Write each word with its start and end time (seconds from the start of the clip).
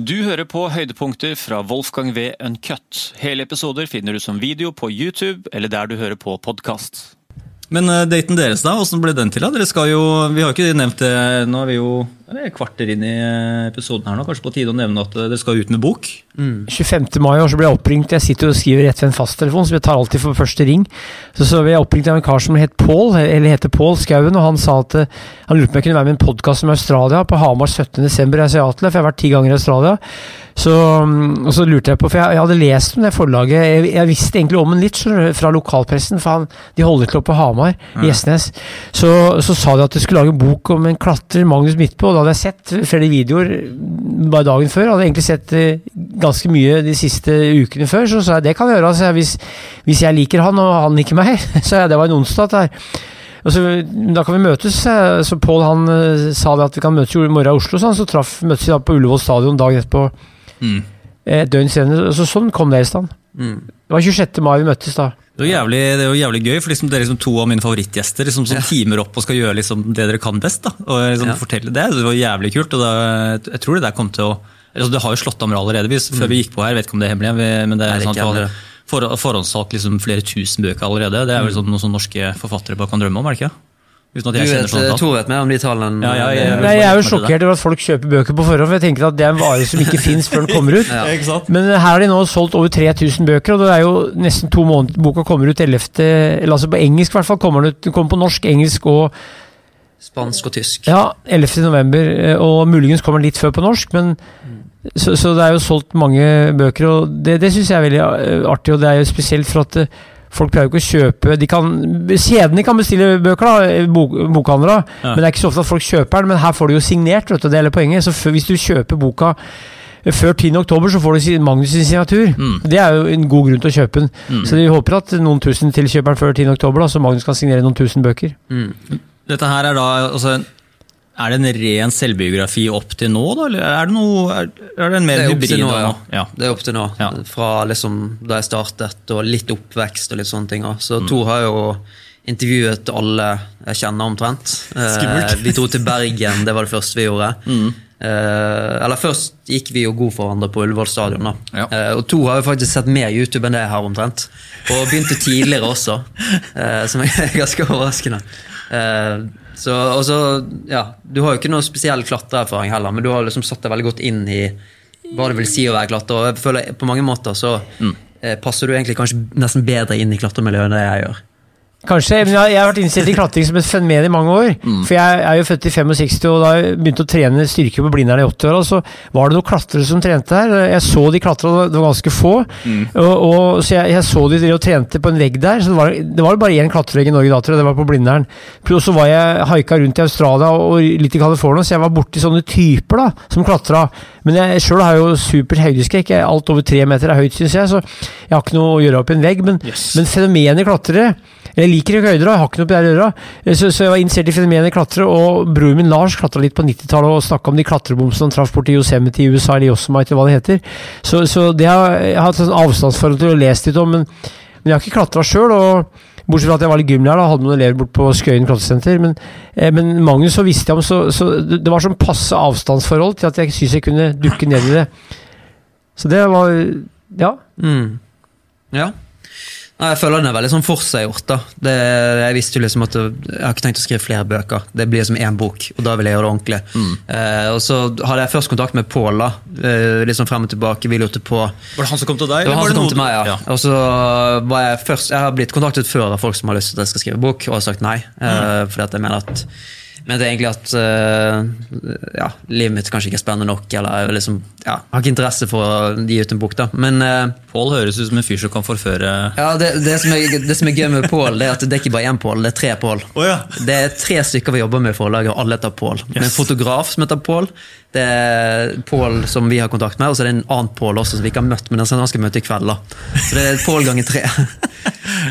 Du 0.00 0.22
hører 0.24 0.46
på 0.48 0.62
høydepunkter 0.72 1.34
fra 1.36 1.58
Wolfgang 1.68 2.14
V. 2.16 2.30
Uncut. 2.40 3.00
Hele 3.20 3.44
episoder 3.44 3.84
finner 3.90 4.14
du 4.16 4.20
som 4.22 4.38
video 4.40 4.70
på 4.72 4.88
YouTube 4.88 5.50
eller 5.52 5.68
der 5.68 5.90
du 5.90 5.96
hører 6.00 6.16
på 6.16 6.38
podkast. 6.40 7.18
Men 7.68 7.90
uh, 7.90 8.06
daten 8.08 8.38
deres, 8.38 8.62
da? 8.64 8.78
Åssen 8.80 9.02
ble 9.02 9.12
den 9.12 9.28
til? 9.34 9.44
da? 9.44 9.50
Dere 9.52 9.66
skal 9.68 9.90
jo, 9.90 10.00
Vi 10.32 10.40
har 10.40 10.54
jo 10.54 10.56
ikke 10.56 10.78
nevnt 10.78 11.02
det 11.02 11.12
Nå 11.50 11.60
er 11.60 11.68
vi 11.68 11.76
jo 11.76 11.90
er 12.38 12.46
vi 12.46 12.52
kvarter 12.54 12.90
inn 12.92 13.02
i 13.02 13.12
eh, 13.18 13.68
episoden 13.70 14.06
her 14.06 14.18
nå. 14.18 14.24
Kanskje 14.28 14.44
på 14.44 14.52
tide 14.54 14.70
å 14.70 14.76
nevne 14.76 15.02
at 15.02 15.14
det 15.16 15.24
dere 15.32 15.38
skal 15.40 15.58
ut 15.58 15.72
med 15.72 15.80
bok? 15.82 16.06
Mm. 16.38 16.68
25. 16.70 17.08
mai 17.24 17.40
og 17.40 17.48
så 17.50 17.58
ble 17.58 17.66
jeg 17.66 17.78
oppringt. 17.78 18.14
Jeg 18.14 18.22
sitter 18.22 18.52
og 18.52 18.58
skriver 18.58 18.86
rett 18.86 19.02
ved 19.02 19.08
en 19.08 19.16
fasttelefon, 19.16 19.66
så 19.66 19.74
jeg 19.76 19.84
tar 19.86 19.98
alltid 19.98 20.22
for 20.22 20.38
første 20.38 20.66
ring. 20.68 20.84
Så, 21.34 21.48
så 21.48 21.64
ble 21.64 21.74
jeg 21.74 21.82
oppringt 21.82 22.10
av 22.12 22.20
en 22.20 22.24
kar 22.24 22.42
som 22.44 22.58
het 22.60 22.76
Paul, 22.78 23.16
eller 23.18 23.50
heter 23.50 23.72
Paul 23.74 23.98
Skauen, 23.98 24.36
og 24.38 24.46
han 24.46 24.60
sa 24.60 24.78
at 24.84 24.94
uh, 25.00 25.18
han 25.50 25.58
lurte 25.58 25.72
på 25.72 25.76
om 25.76 25.80
jeg 25.80 25.88
kunne 25.88 25.98
være 25.98 26.08
med 26.10 26.14
i 26.14 26.18
en 26.18 26.22
podkast 26.22 26.66
om 26.66 26.70
Australia 26.76 27.24
på 27.26 27.40
Hamar 27.40 27.72
17.12. 27.72 28.06
i 28.06 28.12
Seattle, 28.14 28.86
for 28.86 28.94
jeg 28.94 29.02
har 29.02 29.08
vært 29.10 29.20
ti 29.24 29.32
ganger 29.34 29.50
i 29.50 29.58
Australia. 29.58 29.96
Så, 30.60 30.72
mm, 31.06 31.46
og 31.48 31.54
så 31.56 31.64
lurte 31.66 31.92
jeg 31.92 32.00
på, 32.00 32.08
for 32.10 32.20
jeg, 32.20 32.36
jeg 32.36 32.42
hadde 32.42 32.58
lest 32.60 32.96
om 32.96 33.04
det 33.06 33.12
forlaget, 33.14 33.56
jeg, 33.58 33.92
jeg, 33.94 34.08
visste 34.10 34.40
egentlig 34.40 34.60
om 34.60 34.74
den 34.74 34.82
litt 34.84 34.98
fra 35.38 35.52
lokalpressen, 35.54 36.20
for 36.22 36.30
han, 36.30 36.48
de 36.76 36.86
holder 36.86 37.10
til 37.10 37.20
oppe 37.20 37.30
på 37.30 37.38
Hamar, 37.38 37.76
i 37.96 38.10
Gjesnes. 38.10 38.50
Så, 38.92 39.10
så, 39.44 39.56
sa 39.56 39.76
de 39.78 39.86
at 39.86 39.96
de 39.96 40.02
skulle 40.02 40.22
lage 40.22 40.34
en 40.34 40.40
bok 40.40 40.72
om 40.74 40.88
en 40.90 40.98
klatrer, 41.00 41.46
Magnus 41.48 41.78
Midtbø, 41.80 42.12
hadde 42.20 42.34
jeg 42.34 42.40
sett 42.40 42.72
flere 42.88 43.08
videoer 43.10 43.52
bare 44.30 44.46
dagen 44.46 44.72
før. 44.72 44.92
Hadde 44.92 45.06
egentlig 45.08 45.26
sett 45.26 45.54
eh, 45.56 45.80
ganske 46.20 46.50
mye 46.52 46.80
de 46.86 46.94
siste 46.98 47.34
ukene 47.60 47.88
før, 47.90 48.06
så 48.10 48.22
sa 48.24 48.38
jeg 48.38 48.50
det 48.50 48.56
kan 48.58 48.70
jeg 48.70 48.78
gjøre. 48.78 48.92
Altså, 48.92 49.12
hvis, 49.16 49.36
hvis, 49.88 50.04
jeg 50.06 50.16
liker 50.16 50.44
han 50.44 50.60
og 50.60 50.74
han 50.86 50.98
liker 50.98 51.18
meg, 51.18 51.34
så 51.66 51.82
jeg, 51.82 51.92
det 51.92 51.98
var 52.00 52.10
en 52.10 52.18
onsdag. 52.20 52.52
Der. 52.54 52.70
Og 53.40 53.54
så, 53.54 53.64
da 54.14 54.24
kan 54.26 54.36
vi 54.36 54.44
møtes. 54.44 54.82
Så 55.26 55.40
Pål 55.40 55.66
han 55.66 55.92
eh, 55.96 56.28
sa 56.36 56.54
at 56.60 56.76
vi 56.76 56.84
kan 56.84 56.96
møtes 56.96 57.16
i 57.16 57.24
morgen 57.26 57.54
i 57.54 57.56
Oslo, 57.56 57.80
så, 57.80 57.90
han, 57.90 57.98
så 57.98 58.08
traff, 58.08 58.38
møtes 58.44 58.68
vi 58.68 58.74
da 58.74 58.80
på 58.84 58.98
Ullevål 58.98 59.22
stadion 59.22 59.60
dagen 59.60 59.80
etterpå. 59.80 60.06
Mm. 60.60 60.80
Et 61.30 61.50
døgn 61.50 61.72
senere. 61.72 62.12
Så 62.16 62.28
sånn 62.28 62.52
kom 62.54 62.72
det 62.72 62.84
i 62.84 62.88
stand. 62.88 63.10
Mm. 63.38 63.58
Det 63.66 63.96
var 63.96 64.04
26. 64.04 64.42
mai 64.44 64.56
vi 64.60 64.68
møttes 64.68 64.96
da. 64.98 65.12
Det 65.40 65.48
er, 65.48 65.54
jævlig, 65.54 65.80
det 65.96 66.04
er 66.04 66.10
jo 66.10 66.18
jævlig 66.20 66.40
gøy, 66.44 66.58
for 66.60 66.72
liksom 66.72 66.90
dere 66.92 67.00
er 67.00 67.06
liksom 67.06 67.20
to 67.24 67.34
av 67.40 67.48
mine 67.48 67.64
favorittgjester 67.64 68.28
liksom, 68.28 68.46
som 68.50 68.58
ja. 68.60 68.64
teamer 68.66 69.02
opp 69.02 69.16
og 69.16 69.24
skal 69.24 69.38
gjøre 69.38 69.56
liksom 69.56 69.84
det 69.90 70.06
dere 70.10 70.20
kan 70.22 70.40
best. 70.42 70.62
Da, 70.66 70.74
og 70.84 71.04
liksom, 71.14 71.32
ja. 71.32 71.36
fortelle 71.40 71.74
Det 71.74 71.86
Det 71.96 72.06
var 72.06 72.16
jævlig 72.18 72.52
kult. 72.56 72.76
og 72.76 72.82
da, 72.84 72.90
Jeg 73.48 73.62
tror 73.64 73.78
det 73.78 73.84
der 73.86 73.96
kom 73.96 74.10
til 74.12 74.26
å 74.28 74.32
altså, 74.36 74.90
Det 74.92 75.04
har 75.04 75.16
jo 75.16 75.22
slått 75.24 75.46
an 75.46 75.56
allerede 75.56 75.92
hvis, 75.92 76.10
før 76.12 76.28
mm. 76.28 76.32
vi 76.34 76.42
gikk 76.42 76.52
på 76.56 76.64
her, 76.64 76.74
jeg 76.74 76.80
vet 76.80 76.90
ikke 76.90 76.98
om 76.98 77.04
det 77.04 77.08
er 77.08 77.14
hemmelig. 77.16 77.32
men 77.72 77.80
det 77.80 77.88
er, 77.88 78.04
Nei, 78.04 78.10
sånn 78.10 78.50
for, 78.90 79.06
Forhåndssalgt 79.22 79.74
liksom 79.76 80.00
flere 80.02 80.22
tusen 80.26 80.66
bøker 80.66 80.88
allerede. 80.88 81.24
Det 81.28 81.34
er 81.36 81.44
vel 81.44 81.52
mm. 81.54 81.58
sånn, 81.60 81.68
noe 81.70 81.82
som 81.82 81.92
norske 81.94 82.32
forfattere 82.40 82.78
bare 82.78 82.90
kan 82.90 83.02
drømme 83.02 83.22
om? 83.22 83.28
er 83.30 83.36
det 83.36 83.44
ikke? 83.44 83.52
Uten 84.10 84.32
at 84.32 84.36
jeg 84.40 84.48
du 84.48 84.52
vet, 84.56 84.70
sånn 84.72 84.96
Tor 84.98 85.12
vet 85.14 85.28
mer 85.30 85.44
om 85.44 85.50
de 85.52 85.56
tallene. 85.62 86.02
Ja, 86.02 86.12
ja, 86.18 86.30
jeg, 86.34 86.54
Nei, 86.64 86.72
jeg 86.80 86.86
er 86.88 86.96
jo 86.98 87.04
sjokkert 87.06 87.44
over 87.46 87.54
at 87.54 87.60
folk 87.62 87.82
kjøper 87.84 88.10
bøker 88.16 88.34
på 88.34 88.46
forhånd. 88.48 88.66
For 88.66 88.74
jeg 88.74 88.84
tenker 88.88 89.06
at 89.06 89.18
det 89.20 89.26
er 89.28 89.36
en 89.36 89.38
vare 89.38 89.68
som 89.70 89.82
ikke 89.84 90.00
fins 90.02 90.30
før 90.32 90.48
den 90.48 90.56
kommer 90.56 90.80
ut. 90.80 90.90
ja. 90.96 91.36
Men 91.46 91.68
her 91.70 91.84
har 91.84 92.02
de 92.02 92.08
nå 92.10 92.18
solgt 92.26 92.56
over 92.58 92.72
3000 92.74 93.28
bøker, 93.28 93.54
og 93.54 93.62
det 93.62 93.70
er 93.76 93.84
jo 93.84 93.92
nesten 94.18 94.50
to 94.50 94.66
måneder 94.66 94.98
boka 95.06 95.22
kommer 95.28 95.52
ut 95.52 95.62
11. 95.62 95.86
Eller 96.02 96.56
altså 96.56 96.72
på 96.72 96.80
engelsk, 96.80 97.14
i 97.14 97.20
hvert 97.20 97.30
fall. 97.30 97.38
Kommer 97.46 97.62
den, 97.62 97.76
ut, 97.76 97.82
den 97.86 97.94
kommer 97.94 98.10
på 98.16 98.18
norsk, 98.24 98.50
engelsk 98.50 98.90
og 98.90 99.20
Spansk 100.00 100.46
og 100.48 100.54
tysk. 100.56 100.86
Ja, 100.88 101.10
11. 101.28 101.60
november. 101.60 102.06
Og 102.40 102.62
muligens 102.72 103.04
kommer 103.04 103.20
den 103.20 103.28
litt 103.28 103.38
før 103.38 103.52
på 103.52 103.62
norsk, 103.62 103.92
men 103.92 104.14
så, 104.96 105.12
så, 105.12 105.34
det 105.36 105.44
er 105.44 105.52
jo 105.52 105.60
solgt 105.60 105.92
mange 105.98 106.24
bøker, 106.56 106.86
og 106.88 107.18
det, 107.24 107.36
det 107.42 107.50
syns 107.52 107.68
jeg 107.68 107.76
er 107.76 107.84
veldig 107.84 108.00
eh, 108.00 108.46
artig. 108.48 108.74
Og 108.74 108.80
det 108.80 108.88
er 108.88 109.02
jo 109.02 109.10
spesielt 109.10 109.48
for 109.50 109.66
at 109.66 109.76
eh, 109.82 109.98
Folk 110.30 110.52
pleier 110.54 110.68
jo 110.68 110.70
ikke 110.70 110.80
å 110.80 110.86
kjøpe 110.86 111.36
de 111.40 111.48
kan, 111.50 111.68
Kjedene 112.14 112.62
kan 112.66 112.78
bestille 112.78 113.16
bøker, 113.22 113.48
da, 113.48 113.82
bok, 113.90 114.14
bokhandlere, 114.36 114.76
ja. 115.02 115.10
men 115.10 115.18
det 115.18 115.26
er 115.26 115.34
ikke 115.34 115.42
så 115.42 115.50
ofte 115.50 115.64
at 115.64 115.70
folk 115.72 115.82
kjøper 115.82 116.22
den. 116.22 116.30
Men 116.30 116.42
her 116.44 116.54
får 116.54 116.70
du 116.70 116.76
jo 116.76 116.86
signert, 116.86 117.32
vet 117.34 117.42
du, 117.42 117.50
det 117.50 117.58
hele 117.58 117.74
poenget. 117.74 118.06
Så 118.06 118.14
hvis 118.30 118.46
du 118.46 118.54
kjøper 118.54 119.00
boka 119.00 119.34
før 120.08 120.32
10. 120.32 120.56
oktober 120.56 120.88
så 120.88 121.00
får 121.00 121.18
du 121.18 121.44
Magnus' 121.44 121.74
sin 121.74 121.84
signatur. 121.84 122.30
Mm. 122.38 122.60
Det 122.64 122.78
er 122.78 122.94
jo 122.94 123.04
en 123.06 123.28
god 123.28 123.48
grunn 123.48 123.60
til 123.60 123.68
å 123.68 123.74
kjøpe 123.74 124.00
den. 124.00 124.08
Mm. 124.28 124.44
Så 124.46 124.56
vi 124.56 124.66
håper 124.66 124.96
at 124.96 125.12
noen 125.20 125.40
tusen 125.40 125.72
til 125.72 125.88
kjøper 125.88 126.14
den 126.14 126.20
før 126.20 126.32
10. 126.32 126.48
oktober, 126.54 126.80
da, 126.80 126.88
så 126.88 127.02
Magnus 127.02 127.26
kan 127.26 127.36
signere 127.36 127.60
noen 127.64 127.76
tusen 127.76 128.02
bøker. 128.02 128.32
Mm. 128.48 129.00
Dette 129.28 129.50
her 129.50 129.68
er 129.68 129.76
da 129.76 129.86
altså, 130.08 130.38
er 131.20 131.32
det 131.32 131.38
en 131.40 131.60
ren 131.60 131.94
selvbiografi 131.94 132.66
opp 132.72 132.94
til 132.98 133.12
nå, 133.12 133.24
da? 133.38 133.48
Eller 133.50 133.64
er 133.66 133.90
det, 133.90 133.96
noe, 133.96 134.24
er, 134.34 134.50
er 134.76 134.92
det 134.92 135.00
en 135.00 135.08
mer 135.08 135.24
hybrid? 135.26 135.56
Nå, 135.60 135.70
ja. 135.74 135.90
ja. 136.14 136.24
Det 136.34 136.46
er 136.46 136.54
opp 136.54 136.64
til 136.66 136.76
nå. 136.76 136.86
Ja. 137.00 137.10
Fra 137.28 137.50
liksom 137.68 137.98
da 138.20 138.40
jeg 138.40 138.48
startet, 138.50 139.02
og 139.14 139.26
litt 139.26 139.52
oppvekst 139.52 140.14
og 140.14 140.22
litt 140.22 140.30
sånne 140.30 140.52
ting. 140.54 140.66
Så 140.80 141.02
mm. 141.02 141.10
Tor 141.10 141.28
har 141.30 141.44
jo 141.46 141.60
intervjuet 142.30 142.90
alle 142.94 143.28
jeg 143.66 143.82
kjenner 143.82 144.10
omtrent. 144.12 144.56
Eh, 144.76 145.36
vi 145.44 145.54
dro 145.56 145.68
til 145.70 145.84
Bergen, 145.84 146.44
det 146.46 146.56
var 146.56 146.68
det 146.68 146.74
første 146.74 147.00
vi 147.00 147.08
gjorde. 147.08 147.36
Mm. 147.50 147.70
Eh, 148.00 148.74
eller 148.80 148.96
først 148.96 149.34
gikk 149.44 149.74
vi 149.74 149.82
jo 149.84 149.90
god 149.92 150.14
for 150.14 150.24
hverandre 150.24 150.48
på 150.52 150.62
Ullevål 150.64 150.88
stadion. 150.88 151.26
da. 151.26 151.32
Ja. 151.52 151.66
Eh, 151.68 151.90
og 151.98 152.06
Tor 152.08 152.30
har 152.30 152.38
jo 152.40 152.46
faktisk 152.46 152.72
sett 152.72 152.88
mer 152.88 153.12
YouTube 153.12 153.44
enn 153.44 153.58
det 153.58 153.60
jeg 153.60 153.72
har 153.74 153.84
omtrent. 153.84 154.24
Og 154.72 154.86
begynte 154.88 155.18
tidligere 155.20 155.68
også, 155.68 155.98
eh, 156.54 156.86
som 156.88 157.04
er 157.04 157.12
ganske 157.42 157.66
overraskende. 157.68 158.22
Eh, 158.70 159.14
så, 159.58 159.74
og 159.96 160.04
så, 160.06 160.18
ja, 160.70 160.84
Du 161.02 161.22
har 161.24 161.34
jo 161.34 161.40
ikke 161.40 161.50
noe 161.50 161.64
spesiell 161.66 162.04
klatreerfaring 162.06 162.70
heller, 162.72 162.94
men 162.94 163.04
du 163.04 163.10
har 163.12 163.26
liksom 163.26 163.44
satt 163.46 163.64
deg 163.64 163.74
veldig 163.74 163.88
godt 163.90 164.04
inn 164.06 164.22
i 164.30 164.44
hva 165.16 165.26
det 165.30 165.40
vil 165.40 165.48
si 165.50 165.66
å 165.66 165.74
være 165.74 165.90
klatrer. 165.90 166.20
Og 166.20 166.28
jeg 166.30 166.42
føler 166.42 166.70
på 166.78 166.88
mange 166.88 167.04
måter 167.06 167.34
så 167.38 167.56
mm. 167.80 167.96
eh, 168.22 168.36
passer 168.42 168.70
du 168.70 168.76
egentlig 168.76 168.98
kanskje 168.98 169.24
nesten 169.40 169.66
bedre 169.66 169.98
inn 169.98 170.14
i 170.14 170.20
klatremiljøet 170.20 170.70
enn 170.70 170.76
det 170.78 170.84
jeg 170.86 171.02
gjør. 171.04 171.24
Kanskje, 171.88 172.18
men 172.26 172.34
jeg, 172.34 172.52
jeg, 172.52 172.60
har 172.60 172.66
vært 172.68 172.78
innstilt 172.82 173.08
i 173.08 173.12
klatring 173.16 173.44
som 173.48 173.56
et 173.56 173.64
fenomen 173.64 174.04
i 174.04 174.10
mange 174.12 174.32
år. 174.36 174.48
Mm. 174.60 174.82
For 174.84 174.92
jeg 174.98 175.20
er 175.24 175.38
jo 175.38 175.46
født 175.48 175.64
i 175.64 175.70
65, 175.72 176.26
og 176.28 176.42
da 176.42 176.50
jeg 176.58 176.74
begynte 176.76 177.06
å 177.06 177.08
trene 177.08 177.46
styrke 177.48 177.84
på 177.86 177.92
Blindern 177.94 178.20
i 178.20 178.26
80-åra, 178.26 178.58
så 178.68 178.80
var 179.16 179.30
det 179.30 179.38
noen 179.38 179.46
klatrere 179.48 179.86
som 179.88 180.02
trente 180.04 180.36
her. 180.36 180.52
Jeg 180.74 180.84
så 180.84 181.06
de 181.14 181.22
klatra, 181.24 181.52
det 181.72 181.80
var 181.80 181.94
ganske 181.94 182.12
få. 182.12 182.34
Mm. 182.68 182.82
Og, 183.00 183.14
og, 183.14 183.62
så 183.64 183.78
jeg, 183.78 183.94
jeg, 183.94 184.06
så 184.10 184.26
de 184.28 184.52
og 184.52 184.60
trente 184.60 185.00
på 185.00 185.14
en 185.14 185.22
vegg 185.22 185.40
der. 185.40 185.64
så 185.64 185.72
Det 185.72 185.78
var, 185.78 185.96
det 186.20 186.26
var 186.26 186.42
bare 186.44 186.60
én 186.60 186.68
klatrevegg 186.74 187.08
i 187.08 187.16
Norge 187.16 187.32
da, 187.32 187.40
tror 187.40 187.56
jeg. 187.56 187.62
Det 187.62 187.68
var 187.70 187.80
på 187.80 187.88
Blindern. 187.88 188.28
Og 188.68 188.84
så 188.84 188.96
var 189.00 189.08
jeg 189.08 189.48
haika 189.54 189.80
rundt 189.80 190.02
i 190.02 190.04
Australia 190.04 190.52
og 190.52 190.84
litt 191.00 191.16
i 191.16 191.24
California, 191.24 191.64
så 191.64 191.78
jeg 191.78 191.84
var 191.86 191.96
borti 191.96 192.20
sånne 192.20 192.44
typer 192.44 193.06
da, 193.06 193.08
som 193.32 193.48
klatra. 193.48 193.86
Men 194.28 194.36
jeg 194.42 194.66
sjøl 194.68 194.84
har 194.84 195.00
jo 195.00 195.10
super 195.16 195.64
høydeskrekk. 195.64 196.12
Alt 196.28 196.52
over 196.52 196.60
tre 196.66 196.84
meter 196.84 197.08
er 197.08 197.24
høyt, 197.24 197.40
syns 197.40 197.56
jeg, 197.56 197.72
så 197.72 197.80
jeg 197.80 198.36
har 198.36 198.44
ikke 198.44 198.60
noe 198.60 198.76
å 198.76 198.80
gjøre 198.84 199.00
opp 199.00 199.14
i 199.14 199.16
en 199.16 199.28
vegg. 199.30 199.46
Men, 199.48 199.62
yes. 199.64 199.94
men 199.96 200.12
fenomenet 200.12 200.68
klatrere 200.68 201.14
jeg 201.56 201.70
liker 201.70 201.98
ikke 201.98 202.12
høyder, 202.12 202.26
jeg 202.28 202.40
har 202.40 202.50
ikke 202.50 202.60
noe 202.60 202.68
på 202.70 202.74
det 202.74 202.80
å 202.80 202.90
gjøre. 202.90 203.08
Så, 203.46 203.70
så, 203.70 203.84
jeg 203.84 203.92
var 203.92 204.02
interessert 204.02 204.30
i 204.30 204.34
fenomenet 204.36 204.74
klatre, 204.74 205.06
og 205.06 205.50
broren 205.56 205.80
min 205.80 205.90
Lars 205.92 206.18
klatra 206.20 206.42
litt 206.44 206.54
på 206.58 206.66
90-tallet 206.66 207.16
og 207.16 207.24
snakka 207.26 207.52
om 207.52 207.58
de 207.58 207.66
klatrebomsene 207.66 208.28
han 208.28 208.36
traff 208.36 208.52
borti 208.54 208.76
Yosemite 208.76 209.24
i 209.24 209.30
USA, 209.32 209.56
eller 209.56 209.72
Yosemite, 209.72 210.14
hva 210.18 210.28
det 210.28 210.36
heter. 210.38 210.60
Så, 211.02 211.24
så 211.30 211.50
det 211.56 211.66
har 211.70 211.96
jeg 211.98 212.20
hatt 212.20 212.38
sånn 212.38 212.54
avstandsforhold 212.54 213.20
til 213.22 213.34
å 213.34 213.40
lese 213.40 213.70
litt 213.70 213.80
om, 213.82 213.96
men, 213.96 214.06
men 214.60 214.72
jeg 214.72 214.76
har 214.76 214.84
ikke 214.84 214.98
klatra 215.00 215.26
sjøl. 215.26 215.56
Bortsett 216.30 216.46
fra 216.46 216.58
at 216.60 216.62
jeg 216.62 216.70
var 216.70 216.78
litt 216.78 216.90
gymlærer, 216.92 217.26
hadde 217.32 217.42
noen 217.42 217.56
elever 217.56 217.80
bort 217.80 217.92
på 217.96 218.04
Skøyen 218.14 218.46
klatresenter. 218.46 219.00
Men, 219.02 219.16
eh, 219.56 219.72
men 219.74 219.96
Magnus 220.06 220.36
så 220.38 220.44
visste 220.46 220.70
jeg 220.70 220.78
om, 220.78 220.84
så, 220.84 221.00
så 221.14 221.40
det 221.42 221.72
var 221.72 221.82
sånn 221.82 221.98
passe 221.98 222.36
avstandsforhold 222.38 223.18
til 223.18 223.30
at 223.30 223.40
jeg 223.40 223.54
syntes 223.56 223.74
jeg 223.78 223.86
kunne 223.88 224.10
dukke 224.14 224.46
ned 224.46 224.68
i 224.70 224.76
det. 224.78 224.86
Så 225.98 226.10
det 226.12 226.22
var 226.30 226.54
Ja. 227.18 227.34
Mm. 227.58 227.98
Ja. 228.72 228.92
Jeg 229.80 229.96
føler 229.96 230.20
den 230.20 230.28
er 230.28 230.34
veldig 230.36 230.50
sånn 230.52 230.64
forseggjort. 230.64 231.24
da. 231.30 231.38
Jeg 231.64 232.36
visste 232.36 232.58
jo 232.58 232.64
liksom 232.64 232.84
at 232.84 232.96
jeg 232.98 233.38
har 233.40 233.54
ikke 233.54 233.64
tenkt 233.64 233.80
å 233.80 233.84
skrive 233.84 234.02
flere 234.04 234.26
bøker. 234.28 234.66
Det 234.76 234.86
blir 234.92 235.06
som 235.08 235.16
én 235.16 235.38
bok, 235.40 235.70
og 235.76 235.86
da 235.86 235.94
vil 235.96 236.10
jeg 236.10 236.16
gjøre 236.16 236.26
det 236.26 236.30
ordentlig. 236.30 236.60
Mm. 236.74 236.92
Eh, 237.16 237.48
og 237.54 237.60
Så 237.64 237.78
hadde 237.96 238.20
jeg 238.20 238.32
først 238.34 238.52
kontakt 238.52 238.76
med 238.76 238.90
Pål. 238.92 239.24
Eh, 239.24 240.04
liksom 240.08 240.28
frem 240.28 240.44
og 240.44 240.52
tilbake. 240.52 240.90
Vi 240.90 241.00
lurte 241.00 241.22
på 241.24 241.40
Var 241.40 241.80
det 241.80 241.90
han 241.90 242.00
som 242.00 242.10
kom 242.10 242.20
til 242.20 242.28
deg? 242.28 242.44
Det 242.44 242.52
var 242.52 242.60
han 242.60 242.72
som 242.72 242.80
kom 242.82 242.92
til 242.92 243.00
meg, 243.00 243.16
ja. 243.16 243.24
ja. 243.32 243.38
Og 243.48 243.60
så 243.62 243.74
var 244.52 244.66
Jeg 244.68 244.80
først, 244.86 245.12
jeg 245.14 245.24
har 245.24 245.36
blitt 245.36 245.56
kontaktet 245.56 245.88
før 245.88 246.10
av 246.12 246.20
folk 246.20 246.36
som 246.36 246.52
har 246.52 246.60
lyst 246.60 246.74
til 246.74 246.80
at 246.80 246.84
jeg 246.84 246.94
skal 246.94 247.06
skrive 247.06 247.22
bok, 247.24 247.48
og 247.48 247.56
har 247.56 247.68
sagt 247.70 247.84
nei. 247.84 248.00
Eh, 248.20 248.26
mm. 248.26 248.72
fordi 248.74 248.84
at 248.84 248.98
jeg 248.98 249.06
mener 249.06 249.24
at 249.24 249.46
men 250.06 250.18
det 250.18 250.26
er 250.26 250.32
egentlig 250.32 250.48
at 250.48 250.72
uh, 250.74 252.00
ja, 252.16 252.28
livet 252.48 252.74
mitt 252.78 252.88
kanskje 252.92 253.10
ikke 253.10 253.18
er 253.18 253.22
spennende 253.22 253.48
nok. 253.50 253.66
Eller 253.76 254.12
liksom, 254.14 254.40
ja, 254.64 254.78
har 254.90 255.02
ikke 255.02 255.12
interesse 255.12 255.48
for 255.50 255.64
å 255.64 256.06
gi 256.08 256.20
ut 256.20 256.34
en 256.34 256.40
bok. 256.40 256.56
da. 256.58 256.68
Men 256.72 257.02
uh, 257.04 257.32
Pål 257.52 257.74
høres 257.74 257.98
ut 258.00 258.08
som 258.08 258.20
en 258.20 258.26
fyr 258.26 258.40
som 258.40 258.52
kan 258.52 258.64
forføre 258.66 259.10
Ja, 259.36 259.50
Det, 259.60 259.72
det, 259.84 259.98
som, 260.02 260.14
er, 260.14 260.38
det 260.46 260.56
som, 260.56 260.70
er, 260.70 260.76
gøy 260.78 260.88
med 260.94 261.08
Pål, 261.10 261.40
er 261.42 261.54
at 261.54 261.64
det 261.66 261.76
er 261.76 261.82
ikke 261.82 261.94
bare 261.98 262.10
én 262.10 262.20
Pål, 262.20 262.44
det 262.44 262.52
er 262.54 262.58
tre 262.62 262.72
Pål. 262.80 263.04
Oh, 263.14 263.26
ja. 263.26 263.38
Det 263.66 263.76
er 263.76 263.94
tre 263.98 264.20
stykker 264.26 264.56
vi 264.56 264.64
jobber 264.64 264.84
med 264.86 264.96
i 264.96 264.98
forlaget, 264.98 265.34
og 265.34 265.44
alle 265.44 265.58
heter 265.58 265.76
Pål. 265.76 266.04
Yes. 266.08 266.24
En 266.24 266.34
fotograf 266.34 266.90
som 266.94 267.06
heter 267.06 267.22
Pål. 267.30 267.50
Det 267.94 268.02
er 268.02 268.76
Pål 268.86 269.24
som 269.30 269.48
vi 269.50 269.58
har 269.60 269.70
kontakt 269.72 270.00
med, 270.00 270.10
og 270.10 270.18
så 270.18 270.24
er 270.24 270.30
det 270.30 270.36
en 270.38 270.44
annen 270.48 270.74
Pål 270.78 271.02
også 271.02 271.18
som 271.18 271.26
vi 271.26 271.32
ikke 271.32 271.42
har 271.42 271.50
møtt, 271.50 271.70
men 271.70 271.82
den 271.82 272.06
skal 272.10 272.22
møte 272.24 272.40
i 272.40 272.46
kveld. 272.46 272.70
da. 272.70 272.78
Så 273.18 273.34
det 273.36 273.48
er 273.48 273.64
Pål 273.66 273.90
ganger 273.90 274.06
tre. 274.10 274.24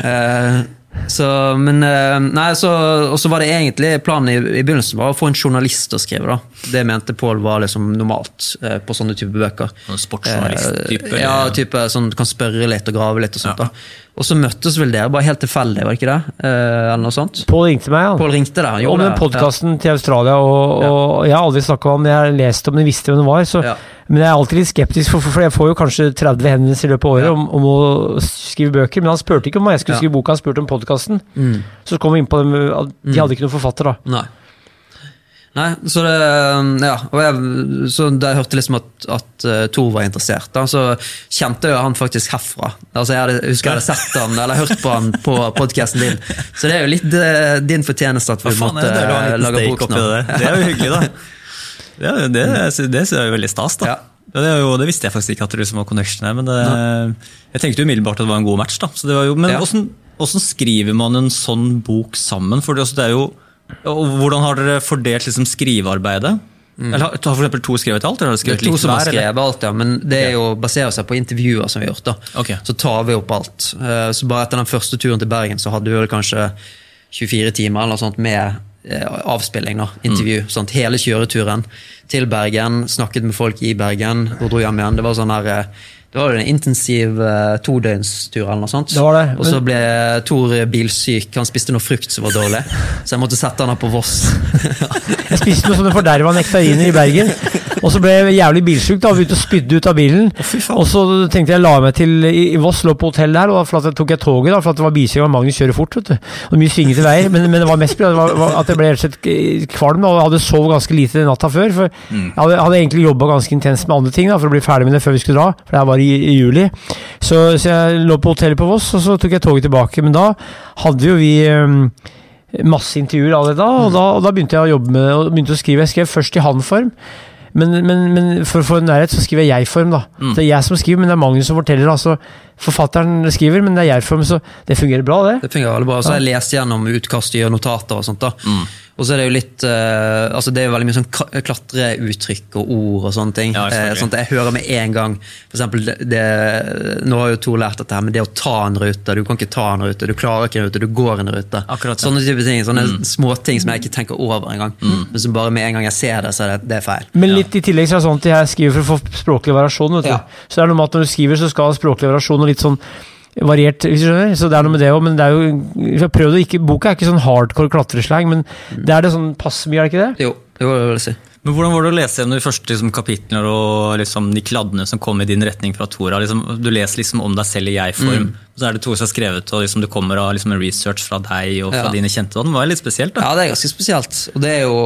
uh, 0.04 0.60
Så, 1.08 1.56
men, 1.56 1.82
eh, 1.82 2.16
nei, 2.20 2.50
så, 2.58 2.70
og 3.12 3.18
så 3.20 3.30
var 3.30 3.42
det 3.42 3.50
egentlig 3.54 3.92
planen 4.06 4.30
i, 4.32 4.36
i, 4.58 4.62
begynnelsen 4.62 4.98
var 4.98 5.12
å 5.12 5.16
få 5.16 5.28
en 5.30 5.36
journalist 5.38 5.94
å 5.94 6.00
skrive. 6.02 6.26
da. 6.26 6.66
Det 6.72 6.82
mente 6.86 7.14
Pål 7.14 7.42
var 7.44 7.62
liksom 7.64 7.92
normalt 7.94 8.54
eh, 8.62 8.78
på 8.82 8.94
sånne 8.96 9.14
type 9.18 9.34
bøker. 9.34 9.70
Sportsjournalist-type? 9.86 11.12
Eh, 11.14 11.22
ja, 11.22 11.34
type 11.54 11.86
sånn 11.94 12.10
kan 12.16 12.28
spørre 12.28 12.68
litt 12.70 12.90
og 12.90 12.98
grave 12.98 13.22
litt. 13.22 13.38
Og 13.38 13.44
sånt 13.44 13.62
ja. 13.62 13.68
da. 13.70 14.09
Og 14.20 14.26
så 14.28 14.36
møttes 14.36 14.74
vel 14.76 14.90
dere 14.92 15.08
bare 15.08 15.24
helt 15.24 15.40
tilfeldig, 15.40 15.80
var 15.80 15.94
det 15.94 15.96
ikke 15.96 16.10
det? 16.12 16.34
Eh, 16.44 16.88
eller 16.92 17.00
noe 17.06 17.14
sånt? 17.14 17.38
Pål 17.48 17.62
ringte 17.70 17.88
meg, 17.94 18.02
ja. 18.04 18.10
Paul 18.20 18.34
ringte 18.34 18.64
deg, 18.66 18.82
Om 18.90 19.00
den 19.00 19.14
podkasten 19.16 19.78
ja. 19.78 19.78
til 19.80 19.94
Australia, 19.94 20.34
og, 20.36 20.82
og 20.84 21.24
jeg 21.24 21.32
har 21.38 21.46
aldri 21.46 21.62
snakka 21.64 21.94
om 21.96 22.04
det, 22.04 22.12
jeg 22.12 22.18
har 22.26 22.36
lest 22.36 22.68
om 22.68 22.76
det, 22.76 22.84
visste 22.84 23.14
hvem 23.14 23.22
det 23.22 23.28
var. 23.30 23.46
så 23.48 23.62
ja. 23.64 23.72
Men 24.10 24.24
jeg 24.24 24.26
er 24.26 24.34
alltid 24.34 24.58
litt 24.58 24.68
skeptisk, 24.72 25.12
for, 25.14 25.22
for 25.22 25.44
jeg 25.46 25.52
får 25.54 25.68
jo 25.70 25.74
kanskje 25.78 26.08
30 26.18 26.48
henvendelser 26.50 26.88
i 26.88 26.92
løpet 26.92 27.06
av 27.08 27.12
året 27.16 27.28
Ja. 27.30 27.32
om, 27.32 27.44
om 27.56 27.66
å 27.70 27.76
skrive 28.26 28.72
bøker. 28.74 29.00
Men 29.04 29.12
han 29.14 29.20
spurte 29.22 29.48
ikke 29.48 29.60
om 29.62 29.68
jeg 29.70 29.80
skulle 29.84 29.96
Ja. 29.96 30.00
skrive 30.02 30.14
boka, 30.18 30.34
han 30.34 30.40
spurte 30.42 30.60
om 30.64 30.66
podkasten. 30.66 31.20
Mm. 31.38 31.60
Så 31.86 31.96
kom 32.02 32.12
vi 32.12 32.18
inn 32.20 32.26
på 32.28 32.42
dem, 32.42 32.56
de 33.06 33.16
hadde 33.20 33.36
ikke 33.38 33.46
noen 33.46 33.54
forfatter, 33.54 33.92
da. 33.92 33.94
Nei. 34.18 34.24
Nei, 35.58 35.70
så 35.90 36.02
det 36.06 36.10
Ja, 36.86 36.92
og 37.10 37.18
jeg, 37.24 37.38
så 37.90 38.06
da 38.14 38.28
jeg 38.30 38.38
hørte 38.38 38.54
liksom 38.58 38.76
at, 38.78 38.90
at 39.16 39.46
uh, 39.50 39.64
Tor 39.74 39.88
var 39.96 40.04
interessert, 40.06 40.46
da, 40.54 40.62
så 40.70 40.84
kjente 41.26 41.72
jeg 41.72 41.80
han 41.82 41.96
faktisk 41.98 42.30
herfra. 42.36 42.70
Altså 42.94 43.16
jeg, 43.16 43.20
hadde, 43.24 43.40
husker 43.50 43.72
jeg 43.72 43.80
hadde 43.80 43.86
sett 43.88 44.14
han, 44.20 44.36
eller 44.38 44.60
hørt 44.60 44.76
på 44.84 44.92
han 44.94 45.08
på 45.24 45.34
podkasten 45.58 46.04
din. 46.04 46.20
Så 46.54 46.70
det 46.70 46.76
er 46.76 46.84
jo 46.86 46.92
litt 46.92 47.16
eh, 47.18 47.56
din 47.66 47.82
fortjeneste 47.86 48.36
at 48.38 48.44
vi 48.46 48.52
faen 48.54 48.76
måtte 48.78 48.92
liten 48.94 49.42
lage 49.42 49.64
bok 49.72 49.82
nå. 49.90 50.04
det. 50.14 50.22
Det 50.30 50.46
er 50.52 50.54
jo 50.60 50.68
hyggelig, 50.70 50.92
da. 50.94 51.02
Det, 52.00 52.06
er- 52.14 52.30
det, 52.38 52.46
det, 52.94 53.02
synes 53.10 53.16
jeg 53.18 53.26
er 53.26 53.34
veldig 53.34 53.50
stas, 53.50 53.76
da. 53.82 53.90
Ja. 53.90 53.98
Ja, 54.30 54.38
Det, 54.46 54.50
jo, 54.62 54.70
det 54.78 54.86
visste 54.86 55.08
jeg 55.08 55.12
faktisk 55.16 55.34
ikke 55.34 55.48
at 55.48 55.54
det 55.56 55.64
liksom 55.64 55.80
var 55.82 55.86
connection 55.90 56.28
her, 56.28 56.34
men 56.38 56.46
det, 56.46 56.58
jeg 57.56 57.62
tenkte 57.64 57.82
jo 57.82 57.88
umiddelbart 57.90 58.20
at 58.20 58.28
det 58.28 58.30
var 58.30 58.38
en 58.38 58.46
god 58.46 58.60
match. 58.62 58.78
da. 58.78 58.86
Så 58.94 59.10
det 59.10 59.16
var 59.18 59.26
jo, 59.26 59.34
men 59.34 59.50
Ja. 59.50 59.58
hvordan, 59.58 59.88
hvordan 60.20 60.42
skriver 60.46 60.94
man 60.94 61.18
en 61.18 61.30
sånn 61.34 61.80
bok 61.82 62.14
sammen? 62.14 62.62
For 62.62 62.78
det, 62.78 62.86
altså, 62.86 63.00
det 63.00 63.08
er 63.08 63.16
jo, 63.18 63.24
og 63.84 64.06
Hvordan 64.20 64.42
har 64.44 64.54
dere 64.60 64.80
fordelt 64.84 65.26
liksom, 65.26 65.46
skrivearbeidet? 65.48 66.38
Eller 66.80 66.98
Har 66.98 67.18
for 67.20 67.44
eksempel 67.44 67.60
to 67.60 67.76
skrevet 67.76 68.04
alt? 68.08 68.22
Eller 68.22 68.30
har 68.32 68.38
Mm. 68.40 68.56
Det 68.56 68.66
er 68.66 68.70
to 68.70 68.78
som 68.78 68.90
har 68.90 69.00
skrevet 69.00 69.12
eller? 69.12 69.22
skrevet 69.22 69.44
alt, 69.44 69.62
ja, 69.62 69.72
men 69.72 70.00
det 70.00 70.18
er 70.26 70.30
jo 70.32 70.54
baserer 70.56 70.90
seg 70.90 71.06
på 71.06 71.16
intervjuer 71.18 71.68
som 71.68 71.80
vi 71.82 71.86
har 71.86 71.92
gjort. 71.94 72.04
da. 72.04 72.14
Okay. 72.40 72.56
Så 72.64 72.72
tar 72.76 73.04
vi 73.04 73.14
opp 73.14 73.30
alt. 73.30 73.74
Eh, 73.80 74.10
Så 74.16 74.26
bare 74.26 74.46
etter 74.46 74.56
den 74.56 74.66
første 74.66 74.96
turen 74.96 75.18
til 75.18 75.28
Bergen 75.28 75.58
så 75.58 75.70
hadde 75.70 75.90
vi 75.90 76.06
kanskje 76.06 76.52
24 77.12 77.52
timer 77.52 77.82
eller 77.82 77.96
noe 77.96 77.98
sånt 77.98 78.18
med 78.18 78.56
eh, 78.88 79.04
avspilling, 79.04 79.76
da, 79.76 79.88
intervju. 80.02 80.42
Mm. 80.42 80.48
Sånt, 80.48 80.70
hele 80.70 80.96
kjøreturen 80.96 81.64
til 82.08 82.26
Bergen, 82.26 82.86
snakket 82.88 83.22
med 83.22 83.34
folk 83.34 83.60
i 83.62 83.74
Bergen 83.74 84.30
og 84.40 84.48
dro 84.50 84.58
hjem 84.62 84.78
igjen. 84.80 84.96
Det 84.96 85.04
var 85.04 85.14
sånn 85.14 85.28
der, 85.28 85.46
eh, 85.46 85.64
det 86.10 86.18
var 86.18 86.34
en 86.34 86.46
intensiv 86.50 87.20
uh, 87.22 87.54
todøgnstur 87.62 88.42
eller 88.48 88.64
noe 88.64 88.70
sånt. 88.72 88.90
Det 88.90 89.02
var 89.04 89.14
det, 89.14 89.26
Og 89.38 89.46
så 89.46 89.60
ble 89.62 89.76
Tor 90.26 90.54
bilsyk, 90.72 91.28
han 91.38 91.46
spiste 91.46 91.70
noe 91.74 91.82
frukt 91.84 92.10
som 92.10 92.24
var 92.26 92.34
dårlig, 92.34 92.64
så 93.06 93.14
jeg 93.14 93.22
måtte 93.22 93.38
sette 93.38 93.62
han 93.62 93.70
opp 93.76 93.82
på 93.84 93.90
Voss. 93.92 94.16
Jeg 95.30 95.38
spiste 95.38 95.70
noe 95.70 95.78
sånne 95.78 95.92
forderva 95.94 96.32
nektariner 96.34 96.90
i 96.90 96.94
Bergen. 96.96 97.30
Og 97.80 97.88
så 97.94 98.00
ble 98.02 98.10
jeg 98.12 98.34
jævlig 98.36 98.60
bilsjuk 98.66 98.98
da, 99.00 99.08
og 99.12 99.16
begynte 99.20 99.36
og 99.36 99.40
spydde 99.40 99.78
ut 99.78 99.86
av 99.88 99.94
bilen. 99.96 100.26
Og 100.74 100.82
så 100.90 101.04
tenkte 101.32 101.54
jeg 101.54 101.62
la 101.62 101.76
meg 101.80 101.94
til 101.96 102.26
i, 102.28 102.42
Voss, 102.60 102.82
lå 102.84 102.92
på 102.98 103.08
hotell 103.12 103.32
der, 103.38 103.52
og 103.54 103.62
for 103.70 103.78
at 103.80 103.86
jeg 103.88 103.96
tok 103.96 104.10
jeg 104.16 104.20
toget, 104.20 104.50
da, 104.52 104.58
for 104.60 104.74
at 104.74 104.80
det 104.80 104.84
var 104.84 104.92
bilsyk 104.98 105.22
og 105.24 105.30
Magnus 105.32 105.56
kjører 105.62 105.76
fort. 105.78 105.96
vet 105.96 106.10
du. 106.10 106.28
Og 106.50 106.58
mye 106.60 106.74
svingete 106.74 107.06
veier. 107.06 107.30
Men, 107.32 107.46
men 107.54 107.62
det 107.62 107.70
var 107.70 107.80
mest 107.80 107.96
det 108.02 108.10
var- 108.18 108.34
var 108.36 108.58
at 108.60 108.68
jeg 108.74 108.76
ble 108.82 108.90
helt 108.90 109.00
sett 109.06 109.16
eh, 109.30 109.64
kvalm 109.70 110.04
og 110.10 110.18
hadde 110.26 110.42
sovet 110.44 110.74
ganske 110.74 110.98
lite 110.98 111.24
natta 111.24 111.48
før. 111.54 111.72
For 111.78 111.88
jeg 112.10 112.34
hadde, 112.36 112.58
hadde 112.66 112.82
egentlig 112.82 113.06
jobba 113.06 113.30
ganske 113.32 113.56
intenst 113.56 113.88
med 113.88 113.96
andre 114.00 114.12
ting 114.18 114.28
da, 114.34 114.36
for 114.42 114.50
å 114.50 114.54
bli 114.58 114.60
ferdig 114.66 114.90
med 114.90 114.98
det 114.98 115.02
før 115.06 115.16
vi 115.16 115.22
skulle 115.24 115.38
dra. 115.40 115.54
For 115.64 115.72
det 115.78 115.80
her 115.80 115.88
var 116.00 116.04
i, 116.04 116.32
i 116.32 116.36
juli. 116.40 116.66
Så, 117.20 117.42
så 117.60 117.70
jeg 117.70 118.04
lå 118.08 118.18
på 118.18 118.34
hotellet 118.34 118.58
på 118.58 118.68
Voss, 118.68 118.90
og 118.98 119.04
så 119.04 119.18
tok 119.20 119.36
jeg 119.36 119.44
toget 119.44 119.68
tilbake. 119.68 120.02
Men 120.06 120.16
da 120.16 120.30
hadde 120.84 121.10
jo 121.12 121.18
vi 121.20 121.34
um, 121.52 121.82
masse 122.66 122.98
intervjuer 122.98 123.36
allerede 123.36 123.60
da, 123.62 123.70
og 123.86 123.92
da, 123.94 124.06
og 124.18 124.24
da 124.26 124.32
begynte 124.34 124.56
jeg 124.58 124.70
å 124.70 124.76
jobbe 124.76 124.94
med 124.96 125.10
og 125.14 125.34
begynte 125.34 125.54
å 125.54 125.60
skrive. 125.60 125.84
Jeg 125.86 125.94
skrev 125.94 126.10
først 126.10 126.40
i 126.40 126.44
han-form. 126.44 126.94
Men, 127.58 127.72
men, 127.82 128.02
men 128.14 128.28
for 128.46 128.62
å 128.62 128.66
få 128.66 128.78
nærhet, 128.84 129.10
så 129.10 129.22
skriver 129.24 129.42
jeg 129.42 129.64
jeg-form. 129.64 129.90
da. 129.90 130.04
Mm. 130.20 130.34
Det 130.36 130.44
er 130.44 130.48
jeg 130.52 130.66
som 130.68 130.78
skriver, 130.78 131.02
men 131.02 131.10
det 131.10 131.16
er 131.16 131.22
Magnus 131.24 131.48
som 131.50 131.58
forteller. 131.58 131.88
altså 131.90 132.14
Forfatteren 132.60 133.24
skriver, 133.32 133.64
men 133.64 133.74
det 133.74 133.86
er 133.86 133.96
jeg-form, 133.96 134.22
så 134.26 134.38
det 134.68 134.76
fungerer 134.78 135.02
bra, 135.06 135.22
det. 135.26 135.36
Det 135.46 135.50
fungerer 135.56 135.78
veldig 135.80 135.88
bra. 135.88 135.98
Så 136.04 136.12
har 136.14 136.20
jeg 136.20 136.28
lest 136.28 136.54
gjennom 136.54 136.86
utkast 136.92 137.38
og 137.40 137.54
notater 137.56 137.98
og 137.98 138.06
sånt. 138.06 138.22
da. 138.22 138.30
Mm. 138.44 138.62
Og 139.00 139.06
så 139.08 139.14
er 139.14 139.22
det 139.22 139.26
jo 139.30 139.32
litt 139.32 139.64
uh, 139.64 140.28
altså 140.36 140.52
det 140.52 140.60
er 140.60 140.68
jo 140.68 140.74
veldig 140.74 140.86
mye 140.90 140.96
sånn 140.98 141.08
klatreuttrykk 141.48 142.58
og 142.60 142.72
ord 142.76 143.06
og 143.08 143.14
sånne 143.16 143.36
ting. 143.36 143.54
Ja. 143.56 143.64
Eh, 143.72 143.92
sånn 143.96 144.10
at 144.12 144.18
jeg 144.20 144.30
hører 144.34 144.52
med 144.52 144.66
en 144.76 144.96
gang 144.96 145.14
for 145.22 145.56
eksempel, 145.56 145.86
det, 145.88 145.94
det, 146.10 146.24
Nå 147.08 147.20
har 147.22 147.32
jo 147.32 147.40
to 147.46 147.54
lært 147.60 147.80
dette 147.80 147.96
her, 147.96 148.04
men 148.04 148.14
det 148.14 148.22
å 148.22 148.28
ta 148.36 148.54
en 148.66 148.76
rute 148.80 149.16
Du 149.16 149.22
kan 149.26 149.38
ikke 149.38 149.48
ta 149.52 149.66
en 149.72 149.86
rute, 149.86 150.08
du 150.10 150.12
klarer 150.18 150.50
ikke 150.50 150.60
en 150.60 150.68
rute, 150.68 150.82
du 150.82 150.88
går 151.00 151.24
en 151.24 151.32
rute. 151.32 151.62
Akkurat, 151.64 151.96
ja. 151.96 152.04
Sånne 152.04 152.22
type 152.26 152.44
ting, 152.44 152.60
sånne 152.66 152.84
småting 153.08 153.62
som 153.62 153.72
jeg 153.72 153.82
ikke 153.82 153.94
tenker 153.94 154.20
over 154.20 154.52
engang. 154.52 154.74
Men 154.80 155.22
som 155.22 155.34
bare 155.34 155.52
med 155.54 155.70
en 155.70 155.78
gang 155.78 155.88
jeg 155.88 155.96
ser 155.96 156.26
det, 156.26 156.34
så 156.36 156.44
er 156.46 156.54
det, 156.54 156.68
det 156.70 156.80
er 156.80 156.84
feil. 156.84 157.08
Men 157.16 157.34
litt 157.38 157.56
i 157.56 157.64
tillegg 157.64 157.88
så 157.88 157.96
er 157.96 158.02
det 158.02 158.08
sånn 158.08 158.20
at 158.20 158.28
jeg 158.30 158.52
skriver 158.54 158.76
for 158.76 158.82
å 158.82 158.98
få 158.98 159.22
språklig 159.22 159.56
variasjon. 159.56 159.96
vet 159.98 160.10
du. 160.10 160.12
Ja. 160.12 160.20
Så 160.46 160.60
det 160.60 160.66
er 160.66 160.72
noe 160.72 160.80
med 160.82 160.90
at 160.90 160.98
når 160.98 161.08
du 161.08 161.12
skriver, 161.14 161.40
så 161.40 161.48
skal 161.52 161.72
språklig 161.78 162.12
variasjon 162.12 162.44
og 162.44 162.52
litt 162.52 162.64
sånn 162.66 162.76
variert, 163.40 163.86
hvis 163.88 164.02
du 164.02 164.06
skjønner. 164.10 164.36
Så 164.36 164.50
det 164.52 164.58
er 164.58 164.66
noe 164.66 164.74
med 164.76 164.80
det 164.84 164.92
òg, 164.92 165.02
men 165.06 165.16
det 165.16 165.24
er 165.26 165.32
jo 165.36 165.40
jeg 165.86 166.00
har 166.04 166.12
prøvd 166.14 166.36
å 166.38 166.44
ikke, 166.44 166.60
Boka 166.66 166.90
er 166.92 166.98
ikke 166.98 167.08
sånn 167.10 167.24
hardcore 167.24 167.72
klatreslang, 167.72 168.28
men 168.28 168.44
det 168.76 168.94
er 168.94 169.02
det 169.06 169.14
sånn 169.16 169.34
passe 169.40 169.70
mye, 169.72 169.80
er 169.80 169.88
det 169.88 169.92
ikke 169.94 170.06
det? 170.06 170.24
Jo, 170.28 170.36
jo 170.60 170.76
det 170.78 170.86
vil 170.94 171.04
si. 171.08 171.16
Men 171.40 171.54
Hvordan 171.56 171.72
var 171.72 171.86
det 171.86 171.88
å 171.88 171.96
lese 171.96 172.20
gjennom 172.20 172.36
de 172.36 172.44
første 172.44 172.68
liksom, 172.68 172.90
kapitlene 172.92 173.40
og 173.48 173.94
liksom, 173.96 174.26
de 174.36 174.42
kladdene 174.44 174.84
som 174.84 174.98
kom 175.00 175.22
i 175.22 175.24
din 175.24 175.40
retning 175.40 175.72
fra 175.72 175.86
Tora? 175.88 176.18
Liksom, 176.20 176.42
du 176.60 176.68
leser 176.68 177.00
liksom 177.00 177.22
om 177.24 177.32
deg 177.32 177.46
selv 177.48 177.70
i 177.72 177.78
jeg-form. 177.78 178.26
Så 178.60 178.66
er 178.68 178.76
det 178.76 178.82
Tora 178.84 178.98
som 179.00 179.06
har 179.06 179.12
skrevet, 179.14 179.52
og 179.56 179.62
liksom, 179.64 179.80
det 179.80 179.88
kommer 179.88 180.20
av 180.20 180.34
liksom, 180.36 180.52
en 180.52 180.60
research 180.60 181.00
fra 181.00 181.16
deg 181.24 181.62
og 181.64 181.72
fra 181.72 181.86
Ja. 181.86 181.94
dine 181.96 182.12
kjente. 182.12 182.44
Det 182.44 182.52
var 182.52 182.68
litt 182.68 182.82
spesielt. 182.82 183.14
da. 183.16 183.22
Ja, 183.24 183.32
det 183.38 183.46
er 183.46 183.52
ganske 183.54 183.72
spesielt. 183.72 184.20
Og 184.34 184.40
det 184.44 184.50
er 184.52 184.60
jo, 184.68 184.76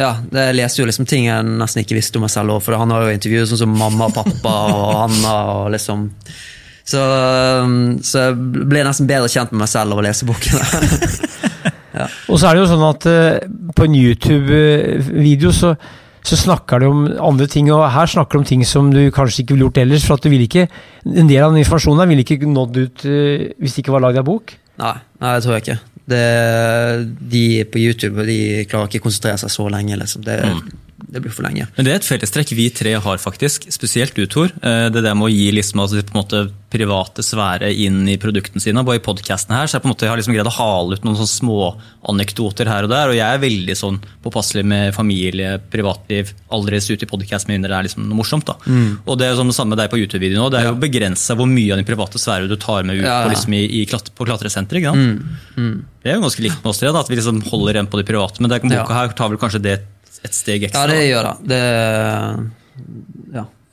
ja, 0.00 0.14
det 0.32 0.46
leser 0.56 0.80
jo 0.80 0.86
liksom 0.88 1.04
ting 1.12 1.26
jeg 1.28 1.44
nesten 1.44 1.84
ikke 1.84 2.00
visste 2.00 2.16
om 2.16 2.24
meg 2.24 2.32
selv. 2.32 2.56
òg. 2.56 2.62
For 2.64 2.72
han 2.80 2.88
har 2.96 3.04
jo 3.04 3.12
intervjuet 3.12 3.52
sånn 3.52 3.60
som 3.66 3.76
mamma 3.76 4.08
og 4.08 4.16
pappa 4.16 4.54
og 4.72 5.10
Anna 5.10 5.36
og 5.60 5.72
liksom 5.76 6.08
så, 6.88 7.02
um, 7.64 7.98
så 8.04 8.28
jeg 8.28 8.36
ble 8.70 8.84
nesten 8.86 9.08
bedre 9.10 9.28
kjent 9.28 9.52
med 9.52 9.64
meg 9.64 9.70
selv 9.72 9.92
av 9.92 10.00
å 10.00 10.04
lese 10.06 10.28
boken. 10.28 10.60
Og 12.30 12.38
så 12.38 12.46
er 12.48 12.54
det 12.54 12.62
jo 12.62 12.68
sånn 12.70 12.84
at 12.86 13.06
eh, 13.10 13.40
på 13.74 13.86
en 13.88 13.96
YouTube-video 13.98 15.50
så, 15.56 15.72
så 16.22 16.38
snakker 16.38 16.82
du 16.82 16.86
om 16.86 17.00
andre 17.30 17.48
ting, 17.50 17.70
og 17.74 17.82
her 17.90 18.06
snakker 18.10 18.38
du 18.38 18.42
om 18.44 18.46
ting 18.46 18.62
som 18.68 18.92
du 18.94 19.00
kanskje 19.14 19.42
ikke 19.42 19.56
ville 19.56 19.66
gjort 19.66 19.80
ellers. 19.82 20.06
For 20.06 20.14
at 20.18 20.24
du 20.24 20.30
ville 20.30 20.46
ikke, 20.46 20.68
en 21.08 21.30
del 21.30 21.42
av 21.42 21.50
den 21.54 21.64
informasjonen 21.64 22.04
der 22.04 22.10
ville 22.12 22.24
ikke 22.26 22.48
nådd 22.52 22.78
ut 22.84 23.06
eh, 23.08 23.48
hvis 23.58 23.74
det 23.76 23.82
ikke 23.84 23.96
var 23.96 24.04
lagd 24.06 24.20
av 24.22 24.28
bok. 24.30 24.54
nei, 24.78 24.94
nei, 25.18 25.32
det 25.34 25.44
tror 25.46 25.56
jeg 25.58 25.64
ikke. 25.66 25.78
Det, 26.08 26.22
de 27.34 27.42
på 27.68 27.80
YouTube 27.82 28.24
de 28.24 28.38
klarer 28.70 28.88
ikke 28.88 29.02
å 29.02 29.08
konsentrere 29.08 29.40
seg 29.42 29.52
så 29.52 29.66
lenge. 29.72 29.98
Liksom. 30.00 30.22
Det, 30.24 30.38
det 31.08 31.20
blir 31.24 31.34
for 31.34 31.44
lenge. 31.44 31.66
Men 31.76 31.84
det 31.88 31.92
er 31.92 32.00
et 32.00 32.06
fellestrekk 32.08 32.54
vi 32.56 32.70
tre 32.74 32.94
har, 33.02 33.20
faktisk. 33.20 33.66
Spesielt 33.74 34.16
du, 34.16 34.24
Tor. 34.30 34.54
Eh, 34.62 34.86
Det 34.94 35.02
der 35.04 35.18
med 35.18 35.28
å 35.28 35.34
gi 35.34 35.50
liksom, 35.58 35.82
altså, 35.84 36.00
på 36.06 36.14
en 36.14 36.22
måte, 36.22 36.46
private 36.68 37.22
sfære 37.24 37.70
inn 37.80 38.02
i 38.12 38.18
produktene 38.20 38.60
sine. 38.60 38.82
Bare 38.84 38.98
i 39.00 39.04
podkasten 39.04 39.54
her, 39.56 39.64
så 39.66 39.78
jeg, 39.78 39.82
på 39.84 39.88
en 39.88 39.92
måte, 39.94 40.04
jeg 40.04 40.12
har 40.12 40.20
liksom 40.20 40.34
greid 40.36 40.50
å 40.50 40.52
hale 40.52 40.98
ut 40.98 41.04
noen 41.06 41.16
sånne 41.16 41.32
små 41.32 41.56
anekdoter 42.12 42.68
her 42.68 42.84
og 42.84 42.90
der. 42.92 43.08
Og 43.12 43.16
jeg 43.16 43.24
er 43.24 43.40
veldig 43.42 43.76
sånn 43.80 43.96
påpasselig 44.24 44.64
med 44.68 44.92
familie, 44.96 45.54
privatliv. 45.72 46.34
Aldri 46.52 46.76
ut 46.82 47.02
i 47.02 47.08
podkast 47.08 47.48
med 47.48 47.56
mindre 47.58 47.72
det 47.72 47.78
er 47.78 47.88
liksom 47.88 48.04
noe 48.08 48.18
morsomt. 48.20 48.44
da. 48.50 48.58
Og 49.08 49.16
det 49.18 49.26
er 49.26 49.32
jo 49.32 49.40
sånn 49.40 49.48
det 49.52 49.56
samme 49.56 49.72
med 49.74 49.80
deg 49.82 49.90
på 49.94 50.00
YouTube-videoen 50.02 50.44
òg. 50.44 50.52
Det 50.52 50.60
er 50.60 50.68
jo 50.68 50.76
begrensa 50.84 51.36
hvor 51.38 51.48
mye 51.48 51.72
av 51.72 51.80
din 51.80 51.88
private 51.88 52.20
sfære 52.20 52.48
du 52.52 52.56
tar 52.60 52.84
med 52.84 53.00
ut 53.00 53.04
Ja, 53.04 53.22
ja. 53.22 53.24
på, 53.24 53.32
liksom, 53.32 53.56
i, 53.56 53.64
i 53.80 53.86
på 53.88 54.28
klatresenteret. 54.28 54.82
ikke 54.84 54.92
sant? 54.92 55.84
Det 56.04 56.12
er 56.12 56.18
jo 56.20 56.24
ganske 56.28 56.44
likt 56.44 56.60
med 56.62 56.70
oss 56.70 56.78
tre, 56.84 56.92
da, 56.92 57.00
at 57.00 57.08
vi 57.10 57.16
liksom 57.18 57.40
holder 57.48 57.78
igjen 57.80 57.88
på 57.90 57.98
det 58.00 58.06
private. 58.12 58.40
Men 58.44 58.52
det, 58.52 58.60
boka 58.68 58.76
Ja. 58.76 59.00
her 59.02 59.08
tar 59.16 59.32
vel 59.32 59.40
kanskje 59.40 59.62
det 59.64 59.78
et 60.24 60.34
steg 60.34 60.64
ekstra? 60.68 60.84
Ja, 60.84 60.92
det 60.92 61.08
gjør 61.08 61.28
det. 61.28 61.34
Det, 61.48 61.62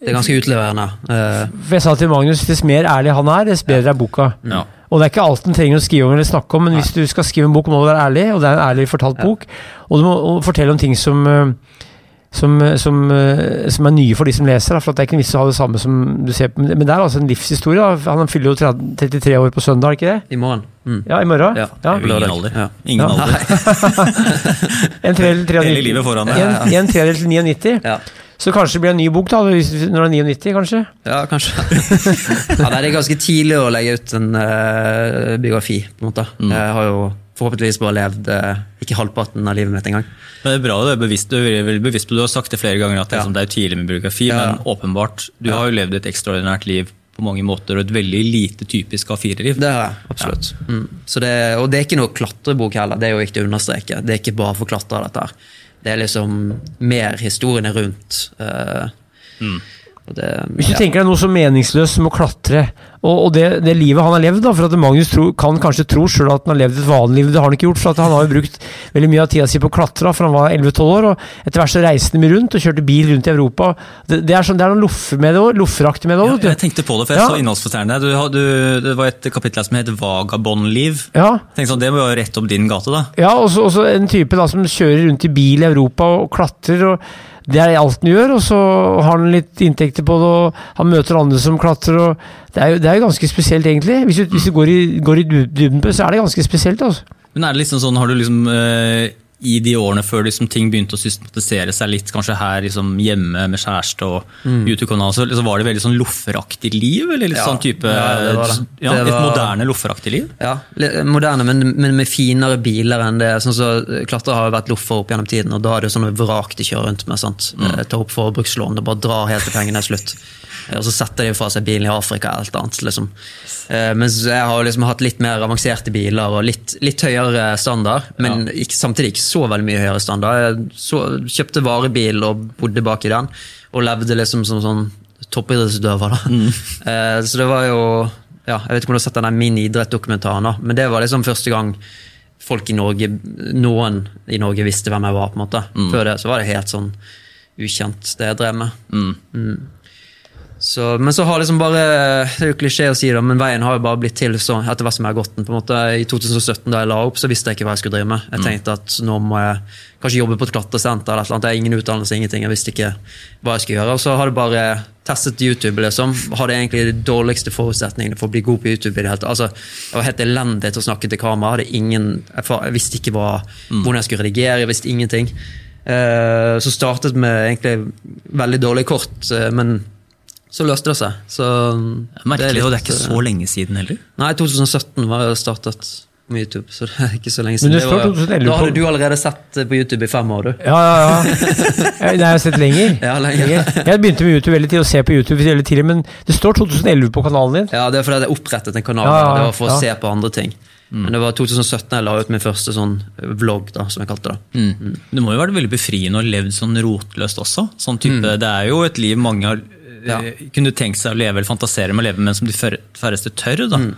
det 0.05 0.13
er 0.13 0.17
ganske 0.19 0.37
utleverende. 0.39 0.87
Uh, 1.09 1.71
jeg 1.73 1.81
sa 1.81 1.95
til 1.97 2.11
Magnus, 2.11 2.45
dess 2.47 2.63
mer 2.67 2.87
ærlig 2.89 3.15
han 3.17 3.31
er, 3.39 3.49
dess 3.49 3.65
bedre 3.65 3.91
er 3.91 3.97
boka. 3.97 4.31
Ja. 4.45 4.63
Og 4.93 5.01
det 5.01 5.07
er 5.07 5.13
ikke 5.15 5.25
alt 5.25 5.47
en 5.49 5.57
trenger 5.57 5.81
å 5.81 5.83
skrive 5.83 6.07
om 6.07 6.13
eller 6.13 6.27
snakke 6.27 6.57
om, 6.59 6.67
men 6.69 6.77
hvis 6.77 6.93
du 6.93 7.01
skal 7.09 7.25
skrive 7.25 7.49
en 7.49 7.55
bok, 7.55 7.67
må 7.67 7.81
du 7.81 7.89
være 7.89 8.05
ærlig, 8.05 8.27
og 8.35 8.43
det 8.43 8.51
er 8.51 8.59
en 8.59 8.67
ærlig 8.69 8.85
fortalt 8.91 9.17
bok. 9.19 9.47
Og 9.89 9.99
du 9.99 10.05
må 10.05 10.13
og 10.29 10.43
fortelle 10.45 10.71
om 10.71 10.79
ting 10.79 10.93
som 10.99 11.25
eh, 11.27 11.49
som, 12.35 12.61
eh, 12.61 12.75
som, 12.75 13.11
eh, 13.11 13.69
som 13.71 13.87
er 13.87 13.93
nye 13.95 14.15
for 14.17 14.27
de 14.27 14.33
som 14.35 14.47
leser. 14.47 14.75
da, 14.75 14.79
For 14.83 14.91
at 14.91 14.97
det 14.97 15.03
er 15.03 15.07
ikke 15.07 15.17
en 15.17 15.23
vits 15.23 15.35
å 15.35 15.43
ha 15.43 15.47
det 15.49 15.55
samme 15.57 15.79
som 15.81 16.25
du 16.27 16.33
ser 16.35 16.51
på. 16.51 16.65
Men 16.65 16.83
det 16.83 16.89
er 16.89 17.03
altså 17.03 17.21
en 17.21 17.29
livshistorie. 17.29 17.79
da. 17.79 18.11
Han 18.11 18.27
fyller 18.31 18.51
jo 18.51 18.55
30, 18.59 18.95
33 18.99 19.37
år 19.39 19.53
på 19.55 19.63
søndag, 19.63 19.87
er 19.87 19.99
ikke 19.99 20.11
det? 20.11 20.35
I 20.35 20.39
morgen. 20.41 20.63
Mm. 20.85 21.03
Ja, 21.07 21.21
i 21.21 21.25
morgen. 21.25 21.55
Ja. 21.55 21.67
Ja. 21.83 21.95
Ingen 21.97 22.29
alder. 22.29 22.51
Ja. 22.55 22.67
Ingen 22.85 23.07
Ja. 23.07 23.13
alder. 23.13 23.39
En 25.05 25.15
tredjedel 25.15 25.45
til 25.47 25.63
Hele 25.63 25.81
livet 25.81 26.03
foran 26.03 26.27
deg. 26.27 26.37
En, 26.37 26.73
en 26.73 26.87
tredjedel 26.87 27.15
til 27.15 27.27
99. 27.29 27.79
Ja. 27.83 27.97
Så 28.41 28.51
kanskje 28.51 28.77
det 28.77 28.83
blir 28.83 28.93
en 28.93 28.99
ny 28.99 29.07
bok 29.13 29.29
da, 29.31 29.41
når 29.45 30.09
det 30.09 30.19
er 30.19 30.27
99, 30.27 30.53
kanskje? 30.57 30.81
Ja, 31.07 31.21
kanskje. 31.31 31.53
ja, 32.59 32.67
det 32.67 32.79
er 32.81 32.89
ganske 32.93 33.15
tidlig 33.21 33.59
å 33.61 33.69
legge 33.73 33.95
ut 33.95 34.15
en 34.17 34.31
uh, 34.35 35.35
biografi. 35.41 35.79
på 35.87 36.03
en 36.03 36.11
måte. 36.11 36.25
Jeg 36.43 36.73
har 36.77 36.89
jo 36.89 36.99
forhåpentligvis 37.39 37.79
bare 37.81 37.95
levd 37.97 38.29
uh, 38.31 38.59
ikke 38.83 38.97
halvparten 38.99 39.47
av 39.47 39.55
livet 39.57 39.73
mitt 39.75 39.87
engang. 39.91 40.05
Men 40.43 40.53
det 40.53 40.59
er 40.59 40.65
bra, 40.67 40.77
du 40.83 40.91
er 40.93 40.99
bevisst, 41.01 41.31
du 41.31 41.39
er 41.39 41.65
veldig 41.67 41.83
bevisst 41.87 42.07
på 42.09 42.17
Du 42.17 42.21
har 42.23 42.31
sagt 42.31 42.53
det 42.53 42.59
flere 42.61 42.79
ganger 42.81 43.01
at 43.01 43.09
det, 43.09 43.17
Ja. 43.17 43.23
liksom, 43.23 43.33
det 43.35 43.45
er 43.45 43.53
tidlig 43.55 43.79
med 43.79 43.89
biografi, 43.89 44.29
Ja. 44.29 44.37
men 44.43 44.61
åpenbart, 44.67 45.29
du 45.39 45.51
har 45.55 45.71
jo 45.71 45.79
levd 45.79 45.99
et 45.99 46.11
ekstraordinært 46.11 46.67
liv 46.69 46.91
på 47.15 47.23
mange 47.23 47.43
måter, 47.47 47.77
og 47.79 47.85
et 47.85 47.93
veldig 47.95 48.21
lite 48.27 48.65
typisk 48.67 49.07
A4-liv. 49.15 49.55
Det 49.59 49.71
har 49.71 49.85
jeg, 49.87 49.99
absolutt. 50.11 50.49
Mm. 50.67 50.87
Så 51.07 51.21
det, 51.23 51.31
og 51.61 51.69
det 51.71 51.79
er 51.79 51.85
ikke 51.87 51.99
noe 52.01 52.11
klatrebok 52.11 52.75
heller, 52.75 52.99
det 52.99 53.07
er 53.07 53.15
jo 53.15 53.21
viktig 53.23 53.43
å 53.43 53.47
understreke. 53.47 54.01
Det 54.03 54.17
er 54.17 54.19
ikke 54.19 54.35
bare 54.35 54.57
for 54.59 54.67
klatrere, 54.67 55.07
dette 55.07 55.23
her. 55.23 55.31
Det 55.85 55.91
er 55.93 55.99
liksom 56.01 56.53
mer 56.81 57.17
historiene 57.21 57.69
rundt. 57.75 58.31
eh, 58.41 58.87
Det, 60.05 60.27
Hvis 60.53 60.67
du 60.69 60.75
ja. 60.75 60.77
tenker 60.83 61.01
deg 61.01 61.07
noe 61.07 61.17
så 61.17 61.27
meningsløst 61.33 61.97
som 61.97 62.05
å 62.05 62.11
klatre, 62.13 62.67
og, 63.05 63.15
og 63.25 63.31
det, 63.33 63.45
det, 63.65 63.73
livet 63.77 64.05
han 64.05 64.13
har 64.15 64.21
levd 64.23 64.43
da, 64.45 64.51
For 64.53 64.67
at 64.67 64.75
Magnus 64.81 65.11
tro, 65.11 65.27
kan 65.37 65.57
kanskje 65.61 65.85
tro 65.89 66.05
sjøl 66.09 66.31
at 66.33 66.45
han 66.45 66.55
har 66.55 66.59
levd 66.63 66.79
et 66.81 66.87
vanlig 66.89 67.23
liv, 67.23 67.31
det 67.33 67.41
har 67.41 67.49
han 67.49 67.57
ikke 67.57 67.67
gjort. 67.67 67.81
For 67.81 68.01
han 68.01 68.13
har 68.13 68.25
jo 68.25 68.31
brukt 68.35 68.59
veldig 68.95 69.09
mye 69.11 69.23
av 69.23 69.31
tida 69.33 69.47
si 69.49 69.61
på 69.61 69.69
å 69.69 69.73
klatre 69.73 70.13
for 70.13 70.27
han 70.27 70.35
var 70.35 70.53
11-12 70.53 70.93
år. 70.93 71.09
og 71.11 71.49
Etter 71.49 71.61
hvert 71.61 71.73
så 71.73 71.83
reiste 71.85 72.17
han 72.17 72.23
mye 72.23 72.33
rundt 72.35 72.57
og 72.57 72.65
kjørte 72.65 72.85
bil 72.85 73.11
rundt 73.11 73.29
i 73.29 73.33
Europa. 73.33 73.71
Det, 74.05 74.21
det 74.29 74.37
er, 74.37 74.47
sånn, 74.47 74.61
det 74.61 74.67
er 74.67 74.73
noe 74.73 74.85
loffer 74.85 75.21
med 75.25 75.37
det 75.37 75.43
òg, 75.43 75.61
lofferaktig 75.61 76.11
med 76.11 76.21
det 76.21 76.25
òg. 76.29 76.33
Ja, 76.37 76.53
jeg 76.53 76.61
tenkte 76.65 76.87
på 76.87 76.97
det, 77.01 77.09
for 77.09 77.17
jeg 77.17 77.23
ja. 77.23 77.29
så 77.29 77.41
innholdsfortellende. 77.41 78.47
det 78.85 78.97
var 79.01 79.11
et 79.11 79.29
kapittel 79.33 79.69
som 79.69 79.79
het 79.81 79.93
Vagabondliv. 80.01 81.07
Ja. 81.17 81.31
Sånn, 81.61 81.81
det 81.81 81.93
var 81.93 82.11
jo 82.11 82.19
rett 82.21 82.41
opp 82.41 82.49
din 82.49 82.69
gate, 82.69 82.93
da. 82.93 83.05
Ja, 83.21 83.37
og 83.41 83.49
så 83.53 83.87
en 83.89 84.09
type 84.11 84.37
da, 84.37 84.49
som 84.49 84.65
kjører 84.65 85.07
rundt 85.07 85.25
i 85.25 85.33
bil 85.33 85.65
i 85.65 85.69
Europa 85.73 86.13
og 86.19 86.29
klatrer. 86.33 86.91
og 86.93 87.33
det 87.45 87.61
er 87.61 87.75
alt 87.77 88.01
han 88.01 88.09
gjør, 88.09 88.35
og 88.37 88.41
så 88.41 88.59
har 89.05 89.19
han 89.19 89.33
litt 89.33 89.61
inntekter 89.61 90.05
på 90.05 90.17
det, 90.21 90.29
og 90.37 90.79
han 90.79 90.89
møter 90.89 91.19
andre 91.19 91.41
som 91.41 91.59
klatrer. 91.61 91.99
og 92.01 92.53
Det 92.55 92.63
er 92.63 92.73
jo, 92.73 92.79
det 92.81 92.89
er 92.89 92.97
jo 92.97 93.05
ganske 93.05 93.29
spesielt, 93.29 93.67
egentlig. 93.69 93.99
Hvis 94.05 94.21
du, 94.23 94.25
hvis 94.33 94.47
du 94.49 94.55
går, 94.55 94.71
i, 94.71 94.79
går 94.99 95.21
i 95.21 95.27
dybden 95.45 95.83
på 95.83 95.93
så 95.93 96.07
er 96.07 96.15
det 96.15 96.23
ganske 96.23 96.47
spesielt. 96.47 96.81
altså. 96.81 97.05
Men 97.35 97.43
er 97.43 97.53
det 97.53 97.65
liksom 97.65 97.83
sånn, 97.83 97.99
har 97.99 98.07
du 98.09 98.15
liksom 98.17 98.47
øh 98.47 99.05
i 99.43 99.57
de 99.59 99.73
årene 99.75 100.03
før 100.05 100.23
liksom, 100.25 100.47
ting 100.51 100.69
begynte 100.71 100.95
å 100.95 100.99
systematisere 100.99 101.73
seg 101.75 101.89
litt, 101.91 102.11
kanskje 102.13 102.37
her 102.39 102.63
liksom, 102.63 102.93
hjemme 103.03 103.45
med 103.51 103.59
kjæreste 103.59 104.07
og 104.07 104.29
mm. 104.45 104.61
YouTube-kanal, 104.71 105.11
så 105.15 105.25
liksom, 105.27 105.47
var 105.49 105.59
det 105.59 105.67
veldig 105.67 105.83
sånn 105.83 105.97
lofferaktig 105.99 106.71
liv? 106.73 107.11
Eller 107.11 107.33
litt 107.33 107.41
ja, 107.41 107.47
sånn 107.49 107.59
type 107.63 107.91
ja, 107.91 108.05
det 108.21 108.31
det. 108.37 108.55
Ja, 108.79 108.93
det 108.95 109.11
var, 109.11 109.11
Et 109.11 109.27
moderne 109.27 109.67
lofferaktig 109.67 110.13
liv? 110.15 110.31
Ja, 110.39 110.55
moderne, 111.03 111.47
men, 111.47 111.65
men, 111.75 111.97
med 111.99 112.07
finere 112.09 112.61
biler 112.63 113.03
enn 113.09 113.19
det. 113.19 113.33
sånn 113.43 113.57
så 113.57 113.69
Klatre 114.07 114.37
har 114.37 114.49
jo 114.49 114.55
vært 114.55 114.71
loffer 114.71 115.03
opp 115.03 115.11
gjennom 115.11 115.27
tiden, 115.29 115.57
og 115.57 115.65
da 115.65 115.75
er 115.75 115.85
det 115.85 115.93
sånne 115.97 116.13
vrak 116.15 116.55
de 116.55 116.67
kjører 116.67 116.93
rundt 116.93 117.07
med. 117.11 117.19
sant? 117.19 117.51
Mm. 117.59 117.67
Eh, 117.73 117.83
tar 117.91 118.07
opp 118.07 118.15
forbrukslån 118.15 118.79
og 118.79 118.87
bare 118.87 119.03
drar 119.03 119.29
helt 119.33 119.47
til 119.49 119.57
pengene 119.57 119.83
er 119.83 119.89
slutt. 119.91 120.15
Og 120.73 120.85
så 120.87 120.93
setter 120.93 121.27
de 121.27 121.35
fra 121.37 121.49
seg 121.53 121.65
bilen 121.67 121.85
i 121.85 121.93
Afrika 121.93 122.31
eller 122.31 122.47
alt 122.47 122.57
annet. 122.59 122.81
liksom. 122.87 123.09
Eh, 123.69 123.91
mens 123.97 124.17
jeg 124.25 124.47
har 124.49 124.65
liksom 124.65 124.85
hatt 124.87 125.03
litt 125.05 125.21
mer 125.23 125.43
avanserte 125.45 125.93
biler 125.93 126.37
og 126.39 126.45
litt, 126.47 126.75
litt 126.85 127.01
høyere 127.05 127.51
standard, 127.61 128.09
men 128.17 128.47
ja. 128.47 128.57
ikke, 128.65 128.77
samtidig 128.77 129.13
ikke 129.13 129.25
så 129.25 129.45
veldig 129.51 129.67
mye 129.67 129.83
høyere 129.83 130.01
standard. 130.03 130.41
Jeg 130.41 130.81
så, 130.81 131.03
kjøpte 131.37 131.65
varebil 131.65 132.25
og 132.25 132.47
bodde 132.59 132.85
bak 132.85 133.05
i 133.05 133.13
den, 133.13 133.29
og 133.75 133.85
levde 133.85 134.17
liksom 134.17 134.45
som 134.47 134.63
sånn 134.63 134.85
toppidrettsutøver. 135.29 136.19
Mm. 136.31 136.49
Eh, 136.91 137.19
så 137.25 137.39
det 137.39 137.45
var 137.49 137.63
jo 137.65 137.79
ja, 138.45 138.59
Jeg 138.59 138.75
vet 138.75 138.83
ikke 138.83 138.91
om 138.91 138.93
du 138.93 138.99
har 138.99 139.03
sett 139.07 139.15
den 139.17 139.37
Min 139.39 139.55
idrett-dokumentaren, 139.57 140.59
men 140.61 140.77
det 140.77 140.85
var 140.91 141.01
liksom 141.01 141.23
første 141.25 141.49
gang 141.49 141.71
folk 142.45 142.69
i 142.69 142.75
Norge, 142.77 143.07
noen 143.57 144.03
i 144.29 144.37
Norge 144.41 144.65
visste 144.67 144.91
hvem 144.93 145.07
jeg 145.07 145.15
var. 145.15 145.31
på 145.31 145.39
en 145.39 145.43
måte. 145.45 145.63
Mm. 145.73 145.87
Før 145.93 146.09
det 146.09 146.17
så 146.21 146.29
var 146.29 146.41
det 146.41 146.51
helt 146.51 146.69
sånn 146.69 146.91
ukjent, 147.55 148.11
det 148.19 148.29
jeg 148.29 148.37
drev 148.41 148.59
med. 148.59 148.83
Mm. 148.91 149.53
Så, 150.59 150.97
men 150.97 151.13
så 151.13 151.23
har 151.23 151.39
liksom 151.39 151.57
bare 151.59 151.81
Det 152.23 152.45
er 152.45 152.51
jo 152.53 152.57
klisjé 152.59 152.87
å 152.87 152.95
si 152.95 153.09
det, 153.11 153.21
men 153.21 153.39
veien 153.39 153.63
har 153.65 153.75
jo 153.75 153.83
bare 153.83 153.99
blitt 153.99 154.15
til 154.17 154.37
så 154.39 154.61
etter 154.63 154.87
hvert 154.87 154.95
som 154.95 155.05
jeg 155.05 155.11
har 155.11 155.17
gått 155.19 155.35
den. 155.35 155.45
på 155.45 155.51
en 155.51 155.59
måte. 155.59 155.81
I 155.99 156.07
2017 156.07 156.71
da 156.71 156.81
jeg 156.83 156.91
la 156.91 157.01
opp, 157.05 157.19
så 157.19 157.29
visste 157.31 157.51
jeg 157.51 157.59
ikke 157.59 157.67
hva 157.67 157.75
jeg 157.75 157.83
skulle 157.83 157.97
drive 157.97 158.09
med. 158.13 158.29
Jeg 158.31 158.41
mm. 158.41 158.45
tenkte 158.47 158.75
at 158.79 158.97
nå 159.05 159.17
må 159.23 159.41
jeg 159.41 159.61
kanskje 160.05 160.21
jobbe 160.21 160.37
på 160.39 160.47
et 160.47 160.53
klatresenter. 160.55 161.11
eller 161.11 161.23
et 161.23 161.27
eller 161.27 161.37
annet. 161.37 161.47
Jeg 161.49 161.57
har 161.57 161.61
ingen 161.61 161.79
utdannelse, 161.79 162.15
ingenting. 162.15 162.45
Jeg 162.45 162.53
visste 162.53 162.71
ikke 162.71 162.91
hva 163.43 163.55
jeg 163.55 163.65
skulle 163.65 163.79
gjøre. 163.81 163.95
Og 163.97 164.03
så 164.05 164.15
har 164.15 164.31
det 164.31 164.37
bare 164.37 164.63
testet 165.05 165.43
YouTube. 165.43 165.81
liksom. 165.83 166.15
Hadde 166.39 166.55
egentlig 166.55 166.85
de 166.87 166.93
dårligste 167.07 167.51
forutsetningene 167.53 168.19
for 168.19 168.29
å 168.29 168.35
bli 168.35 168.43
god 168.45 168.61
på 168.63 168.71
YouTube. 168.71 168.95
i 168.95 169.03
det 169.03 169.11
hele 169.11 169.21
tatt. 169.21 169.29
Altså, 169.29 169.49
Jeg 169.91 169.99
var 169.99 170.07
helt 170.07 170.23
elendig 170.23 170.71
til 170.71 170.81
å 170.81 170.87
snakke 170.87 171.09
til 171.11 171.19
kamera. 171.19 171.57
Hadde 171.57 171.67
ingen, 171.75 172.23
jeg, 172.31 172.73
visste 172.73 173.01
ikke 173.01 173.13
hva, 173.17 173.41
mm. 173.43 173.83
hvordan 173.83 173.99
jeg 173.99 174.07
skulle 174.07 174.23
redigere. 174.23 174.63
jeg 174.63 174.71
visste 174.71 174.89
ingenting. 174.89 175.29
Uh, 175.85 176.57
så 176.57 176.71
startet 176.73 177.13
med 177.13 177.51
egentlig 177.51 177.91
veldig 178.33 178.57
dårlig 178.57 178.87
kort, 178.89 179.19
uh, 179.29 179.51
men 179.53 179.83
så 180.55 180.65
løste 180.67 180.93
det 180.93 180.97
seg. 181.01 181.21
Så 181.27 181.45
Merkelig, 182.23 182.47
det 182.47 182.55
litt, 182.55 182.65
og 182.65 182.71
det 182.71 182.79
er 182.79 182.83
ikke 182.85 182.97
så 182.97 183.21
lenge 183.27 183.47
siden 183.51 183.79
heller? 183.81 184.01
Nei, 184.21 184.33
2017 184.39 185.07
var 185.09 185.25
jeg 185.25 185.39
startet 185.41 185.89
med 186.31 186.41
YouTube, 186.41 186.71
så 186.73 186.87
det 186.89 186.95
er 187.05 187.11
ikke 187.19 187.31
så 187.33 187.43
lenge 187.45 187.59
siden. 187.61 187.75
Var, 187.85 188.39
da 188.41 188.55
hadde 188.57 188.73
du 188.73 188.79
allerede 188.89 189.17
sett 189.19 189.59
på 189.69 189.77
YouTube 189.77 190.07
i 190.07 190.09
fem 190.09 190.31
år, 190.33 190.47
du. 190.47 190.63
Ja, 190.65 190.77
ja, 190.81 190.93
ja. 191.03 191.33
Det 192.17 192.23
har 192.25 192.37
jeg 192.37 192.43
sett 192.47 192.57
lenger. 192.61 192.95
Ja, 193.03 193.17
lenger. 193.21 193.51
Jeg 193.51 194.01
begynte 194.01 194.25
med 194.25 194.39
YouTube 194.39 194.55
veldig 194.55 194.71
tidlig, 194.71 194.85
å 194.85 194.89
se 194.89 195.03
på 195.05 195.17
YouTube 195.19 195.37
veldig 195.43 195.67
tidlig, 195.69 195.85
men 195.91 196.01
det 196.25 196.37
står 196.37 196.57
2011 196.63 197.11
på 197.13 197.25
kanalen 197.27 197.59
din. 197.59 197.69
Ja, 197.75 197.91
det 197.93 198.01
er 198.01 198.07
fordi 198.07 198.23
jeg 198.23 198.39
opprettet 198.39 198.79
en 198.79 198.87
kanal. 198.87 199.11
Ja, 199.11 199.19
ja, 199.19 199.35
det 199.37 199.45
var 199.51 199.59
for 199.59 199.75
å 199.75 199.77
se 199.83 199.93
på 200.01 200.15
andre 200.15 200.33
ting. 200.39 200.55
Mm. 200.89 201.03
Men 201.03 201.15
det 201.17 201.21
var 201.21 201.37
2017 201.37 201.93
jeg 201.97 202.05
la 202.07 202.17
ut 202.21 202.31
min 202.31 202.41
første 202.41 202.73
sånn 202.73 202.97
vlogg, 203.41 203.69
da, 203.75 203.85
som 203.91 204.01
jeg 204.01 204.09
kalte 204.09 204.33
det. 204.33 204.39
Mm. 204.55 204.73
Mm. 204.79 204.99
Det 205.11 205.25
må 205.25 205.35
jo 205.35 205.43
være 205.43 205.57
veldig 205.59 205.73
befriende 205.75 206.17
å 206.17 206.23
ha 206.23 206.33
levd 206.39 206.57
sånn 206.57 206.77
rotløst 206.85 207.41
også. 207.41 207.67
Sånn 207.81 208.01
type, 208.01 208.23
mm. 208.23 208.37
Det 208.41 208.49
er 208.49 208.69
jo 208.71 208.81
et 208.87 209.01
liv 209.01 209.19
mange 209.19 209.49
har 209.49 209.61
ja. 210.05 210.19
Eh, 210.21 210.45
kunne 210.55 210.73
tenkt 210.75 211.01
seg 211.01 211.15
å 211.15 211.19
leve 211.19 211.39
eller 211.39 211.47
fantasere 211.47 211.95
med 211.95 212.05
å 212.05 212.07
leve, 212.09 212.23
men 212.23 212.37
som 212.37 212.47
de 212.49 212.55
færreste 212.55 213.33
tør. 213.33 213.65
da. 213.71 213.81
Mm. 213.81 213.95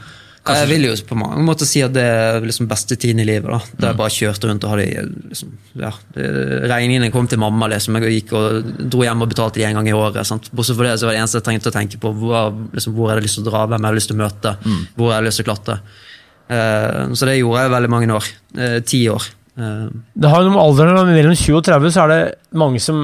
Jeg 0.48 0.68
vil 0.70 0.86
jo 0.88 0.94
på 1.10 1.18
mange 1.20 1.42
måter 1.44 1.68
si 1.68 1.82
at 1.84 1.94
det 1.96 2.04
er 2.08 2.46
liksom 2.46 2.70
beste 2.70 2.96
tiden 3.00 3.20
i 3.20 3.26
livet. 3.28 3.50
da. 3.52 3.60
Da 3.74 3.90
jeg 3.90 3.98
mm. 3.98 4.00
bare 4.00 4.16
kjørte 4.16 4.50
rundt 4.50 4.64
og 4.68 4.74
hadde 4.74 5.04
liksom, 5.34 5.54
ja, 5.82 5.92
Regningene 6.72 7.12
kom 7.14 7.28
til 7.28 7.42
mamma. 7.42 7.70
liksom, 7.74 8.00
Jeg 8.00 8.22
gikk 8.22 8.34
og 8.38 8.74
dro 8.80 9.04
hjem 9.04 9.26
og 9.26 9.32
betalte 9.34 9.60
de 9.60 9.68
en 9.68 9.80
gang 9.80 9.90
i 9.92 9.96
året. 9.98 10.24
sant? 10.28 10.50
Bortsett 10.56 10.80
fra 10.80 10.90
det 10.90 11.00
så 11.02 11.10
var 11.10 11.18
det 11.18 11.24
eneste 11.24 11.42
jeg 11.42 11.48
trengte 11.50 11.74
å 11.74 11.78
tenke 11.78 12.02
på. 12.02 12.14
Hvor, 12.22 12.52
liksom, 12.74 12.96
hvor 12.96 13.10
jeg 13.10 13.18
hadde 13.18 13.28
lyst 13.28 13.40
til 13.42 13.48
å 13.48 13.50
dra, 13.50 13.66
hvem 13.66 13.82
jeg 13.82 13.90
hadde 13.90 14.02
lyst 14.02 14.14
til 14.14 14.20
å 14.20 14.24
møte, 14.24 14.56
mm. 14.64 14.84
hvor 14.96 15.12
jeg 15.12 15.18
hadde 15.18 15.30
lyst 15.30 15.42
til 15.42 15.48
å 15.48 15.50
klatre. 15.52 15.80
Uh, 16.48 17.02
så 17.12 17.28
det 17.28 17.40
gjorde 17.42 17.66
jeg 17.66 17.76
veldig 17.76 17.92
mange 17.92 18.14
år. 18.16 18.30
Uh, 18.56 18.78
ti 18.88 19.02
år. 19.12 19.32
Uh, 19.58 19.90
det 20.16 20.32
har 20.32 20.44
jo 20.44 20.48
noe 20.48 20.56
med 20.56 20.64
alderen 20.64 21.12
mellom 21.12 21.36
20 21.36 21.60
og 21.60 21.66
30 21.68 21.92
så 21.96 22.06
er 22.06 22.14
det 22.14 22.22
mange 22.56 22.80
som 22.84 23.02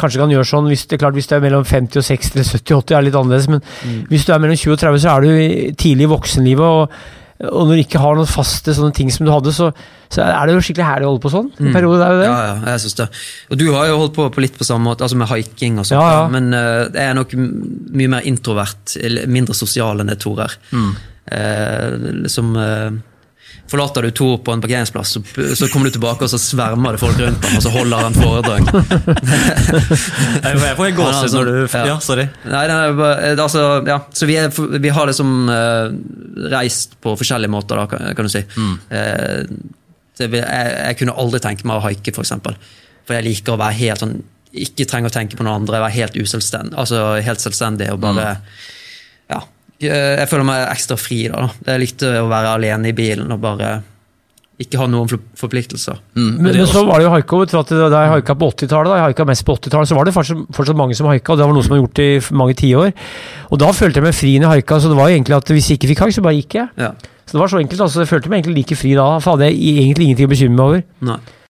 kanskje 0.00 0.22
kan 0.22 0.34
gjøre 0.34 0.48
sånn 0.48 0.68
hvis 0.70 0.86
det, 0.90 0.98
klart, 1.02 1.16
hvis 1.18 1.30
du 1.30 1.36
er 1.36 1.44
mellom 1.44 1.64
50 1.68 2.00
og 2.00 2.06
60 2.08 2.36
eller 2.36 2.50
70 2.50 2.76
80 2.80 2.98
er 2.98 3.06
litt 3.06 3.18
annerledes, 3.20 3.48
men 3.52 3.62
mm. 3.62 4.02
hvis 4.10 4.26
du 4.26 4.34
er 4.34 4.42
mellom 4.42 4.60
20 4.60 4.76
og 4.76 4.84
30, 4.84 5.02
så 5.04 5.14
er 5.14 5.26
du 5.26 5.74
tidlig 5.80 6.08
i 6.08 6.12
voksenlivet. 6.16 6.76
og 6.84 7.18
og 7.40 7.64
når 7.64 7.78
du 7.78 7.80
ikke 7.86 8.00
har 8.02 8.18
noen 8.18 8.28
faste 8.28 8.72
sånne 8.76 8.92
ting 8.92 9.08
som 9.12 9.24
du 9.24 9.30
hadde, 9.32 9.52
så, 9.56 9.70
så 10.12 10.26
er 10.26 10.48
det 10.48 10.58
jo 10.58 10.64
skikkelig 10.64 10.84
herlig 10.84 11.06
å 11.08 11.12
holde 11.14 11.22
på 11.24 11.30
sånn. 11.32 11.46
Mm. 11.56 11.70
periode, 11.72 12.02
er 12.04 12.12
jo 12.12 12.18
det. 12.20 12.26
Ja, 12.28 12.40
ja, 12.50 12.56
jeg 12.74 12.82
synes 12.82 12.98
det. 12.98 13.06
Og 13.48 13.60
du 13.62 13.64
har 13.72 13.86
jo 13.88 13.94
holdt 14.02 14.16
på, 14.18 14.26
på 14.34 14.44
litt 14.44 14.58
på 14.60 14.66
samme 14.68 14.90
måte, 14.90 15.06
altså 15.06 15.16
med 15.16 15.30
haiking 15.30 15.78
og 15.80 15.88
sånt, 15.88 15.96
ja, 15.96 16.18
ja. 16.18 16.26
men 16.28 16.50
uh, 16.52 16.82
jeg 16.84 17.06
er 17.06 17.16
nok 17.16 17.32
mye 17.40 18.12
mer 18.12 18.28
introvert, 18.28 18.96
mindre 19.32 19.56
sosial 19.56 20.04
enn 20.04 20.12
det 20.12 20.18
Tor 20.20 20.44
er. 20.44 20.58
Mm. 20.76 20.90
Uh, 21.30 21.86
liksom 22.26 22.52
uh, 22.60 22.90
Forlater 23.70 24.02
du 24.02 24.10
Tor 24.10 24.38
på 24.42 24.52
en 24.52 24.60
parkeringsplass, 24.62 25.12
så, 25.14 25.20
så, 25.54 25.68
kommer 25.70 25.86
du 25.86 25.94
tilbake, 25.94 26.26
og 26.26 26.30
så 26.32 26.38
svermer 26.42 26.96
det 26.96 27.00
folk 27.02 27.20
rundt 27.22 27.44
ham, 27.46 27.58
og 27.58 27.62
så 27.62 27.70
holder 27.70 28.02
han 28.02 28.16
foredrag. 28.16 28.70
jeg 30.48 30.78
får 30.80 30.90
gåsehud 30.96 31.18
altså, 31.20 31.36
når 31.36 31.50
du 31.50 31.58
ja. 31.60 31.82
ja, 31.92 31.98
sorry. 32.02 32.24
Nei, 32.50 32.64
nei, 32.66 32.80
altså, 33.36 33.62
ja. 33.86 34.00
Så 34.16 34.26
vi, 34.26 34.40
er, 34.42 34.50
vi 34.82 34.90
har 34.96 35.06
liksom 35.12 35.30
uh, 35.46 35.86
reist 36.50 36.98
på 37.02 37.14
forskjellige 37.20 37.52
måter, 37.54 37.78
da, 37.78 37.86
kan, 37.92 38.10
kan 38.18 38.26
du 38.26 38.32
si. 38.34 38.42
Mm. 38.58 38.74
Uh, 38.90 39.78
det, 40.18 40.28
jeg, 40.34 40.74
jeg, 40.74 40.98
kunne 41.04 41.16
aldri 41.22 41.42
tenke 41.46 41.70
meg 41.70 41.78
å 41.78 41.86
haike, 41.86 42.10
f.eks. 42.10 42.18
For, 42.18 42.26
eksempel. 42.26 42.58
for 43.06 43.20
jeg 43.20 43.28
liker 43.28 43.54
å 43.54 43.60
være 43.62 43.78
helt 43.78 44.02
sånn 44.02 44.18
Ikke 44.66 44.88
trenger 44.90 45.12
å 45.12 45.14
tenke 45.14 45.38
på 45.38 45.46
noen 45.46 45.62
andre, 45.62 45.78
være 45.86 45.98
helt 46.00 46.18
uselvstendig. 46.18 46.74
Altså 46.74 47.06
helt 47.22 47.46
selvstendig 47.46 47.92
og 47.94 48.02
bare 48.02 48.32
mm. 48.34 48.52
Eh, 49.80 50.16
jeg 50.20 50.28
føler 50.28 50.46
meg 50.48 50.66
ekstra 50.68 50.98
fri. 51.00 51.22
da. 51.32 51.48
Jeg 51.66 51.84
likte 51.84 52.12
å 52.20 52.28
være 52.30 52.56
alene 52.58 52.90
i 52.90 52.96
bilen 52.96 53.32
og 53.32 53.40
bare 53.42 53.78
ikke 54.60 54.76
ha 54.76 54.86
noen 54.92 55.08
forpliktelser. 55.08 55.96
Mm, 56.12 56.34
men, 56.36 56.50
men, 56.52 56.66
så 56.68 56.82
var 56.84 57.00
det 57.00 57.06
jo 57.06 57.12
haika. 57.14 57.38
Da 57.48 57.86
jeg 57.88 58.12
haika 58.12 58.36
på 58.36 58.50
80-tallet, 58.52 58.90
da 58.92 58.98
jeg 58.98 59.06
haika 59.08 59.24
mest 59.30 59.46
på 59.48 59.56
80-tallet, 59.56 59.88
så 59.88 59.96
var 59.96 60.04
det 60.04 60.12
fortsatt, 60.12 60.42
fortsatt, 60.56 60.76
mange 60.76 60.96
som 60.98 61.08
haika. 61.08 61.32
og 61.32 61.40
Det 61.40 61.46
var 61.48 61.56
noe 61.56 61.64
som 61.64 61.72
var 61.76 61.80
gjort 61.80 62.02
i 62.04 62.10
mange 62.36 62.58
tiår. 62.60 62.92
Og 63.48 63.62
da 63.62 63.70
følte 63.76 64.02
jeg 64.02 64.08
meg 64.10 64.18
fri 64.18 64.34
når 64.36 64.58
jeg 64.58 64.66
haika, 64.66 64.82
så 64.82 64.92
det 64.92 65.00
var 65.00 65.08
jo 65.08 65.16
egentlig 65.16 65.38
at 65.38 65.54
hvis 65.56 65.70
jeg 65.70 65.80
ikke 65.80 65.92
fikk 65.94 66.04
haik, 66.04 66.16
så 66.18 66.26
bare 66.26 66.36
gikk 66.42 66.58
jeg. 66.60 66.68
Ja. 66.82 66.92
Så 67.24 67.38
det 67.38 67.40
var 67.40 67.52
så 67.52 67.62
enkelt. 67.62 67.80
altså 67.86 68.04
Jeg 68.04 68.10
følte 68.10 68.28
meg 68.28 68.42
egentlig 68.42 68.58
like 68.60 68.76
fri 68.76 68.92
da. 68.98 69.06
For 69.22 69.32
hadde 69.32 69.48
jeg 69.48 69.80
egentlig 69.80 70.10
ingenting 70.10 70.28
å 70.28 70.34
bekymre 70.34 70.56
meg 70.58 70.66
over. 70.66 70.84
Nei. 71.08 71.20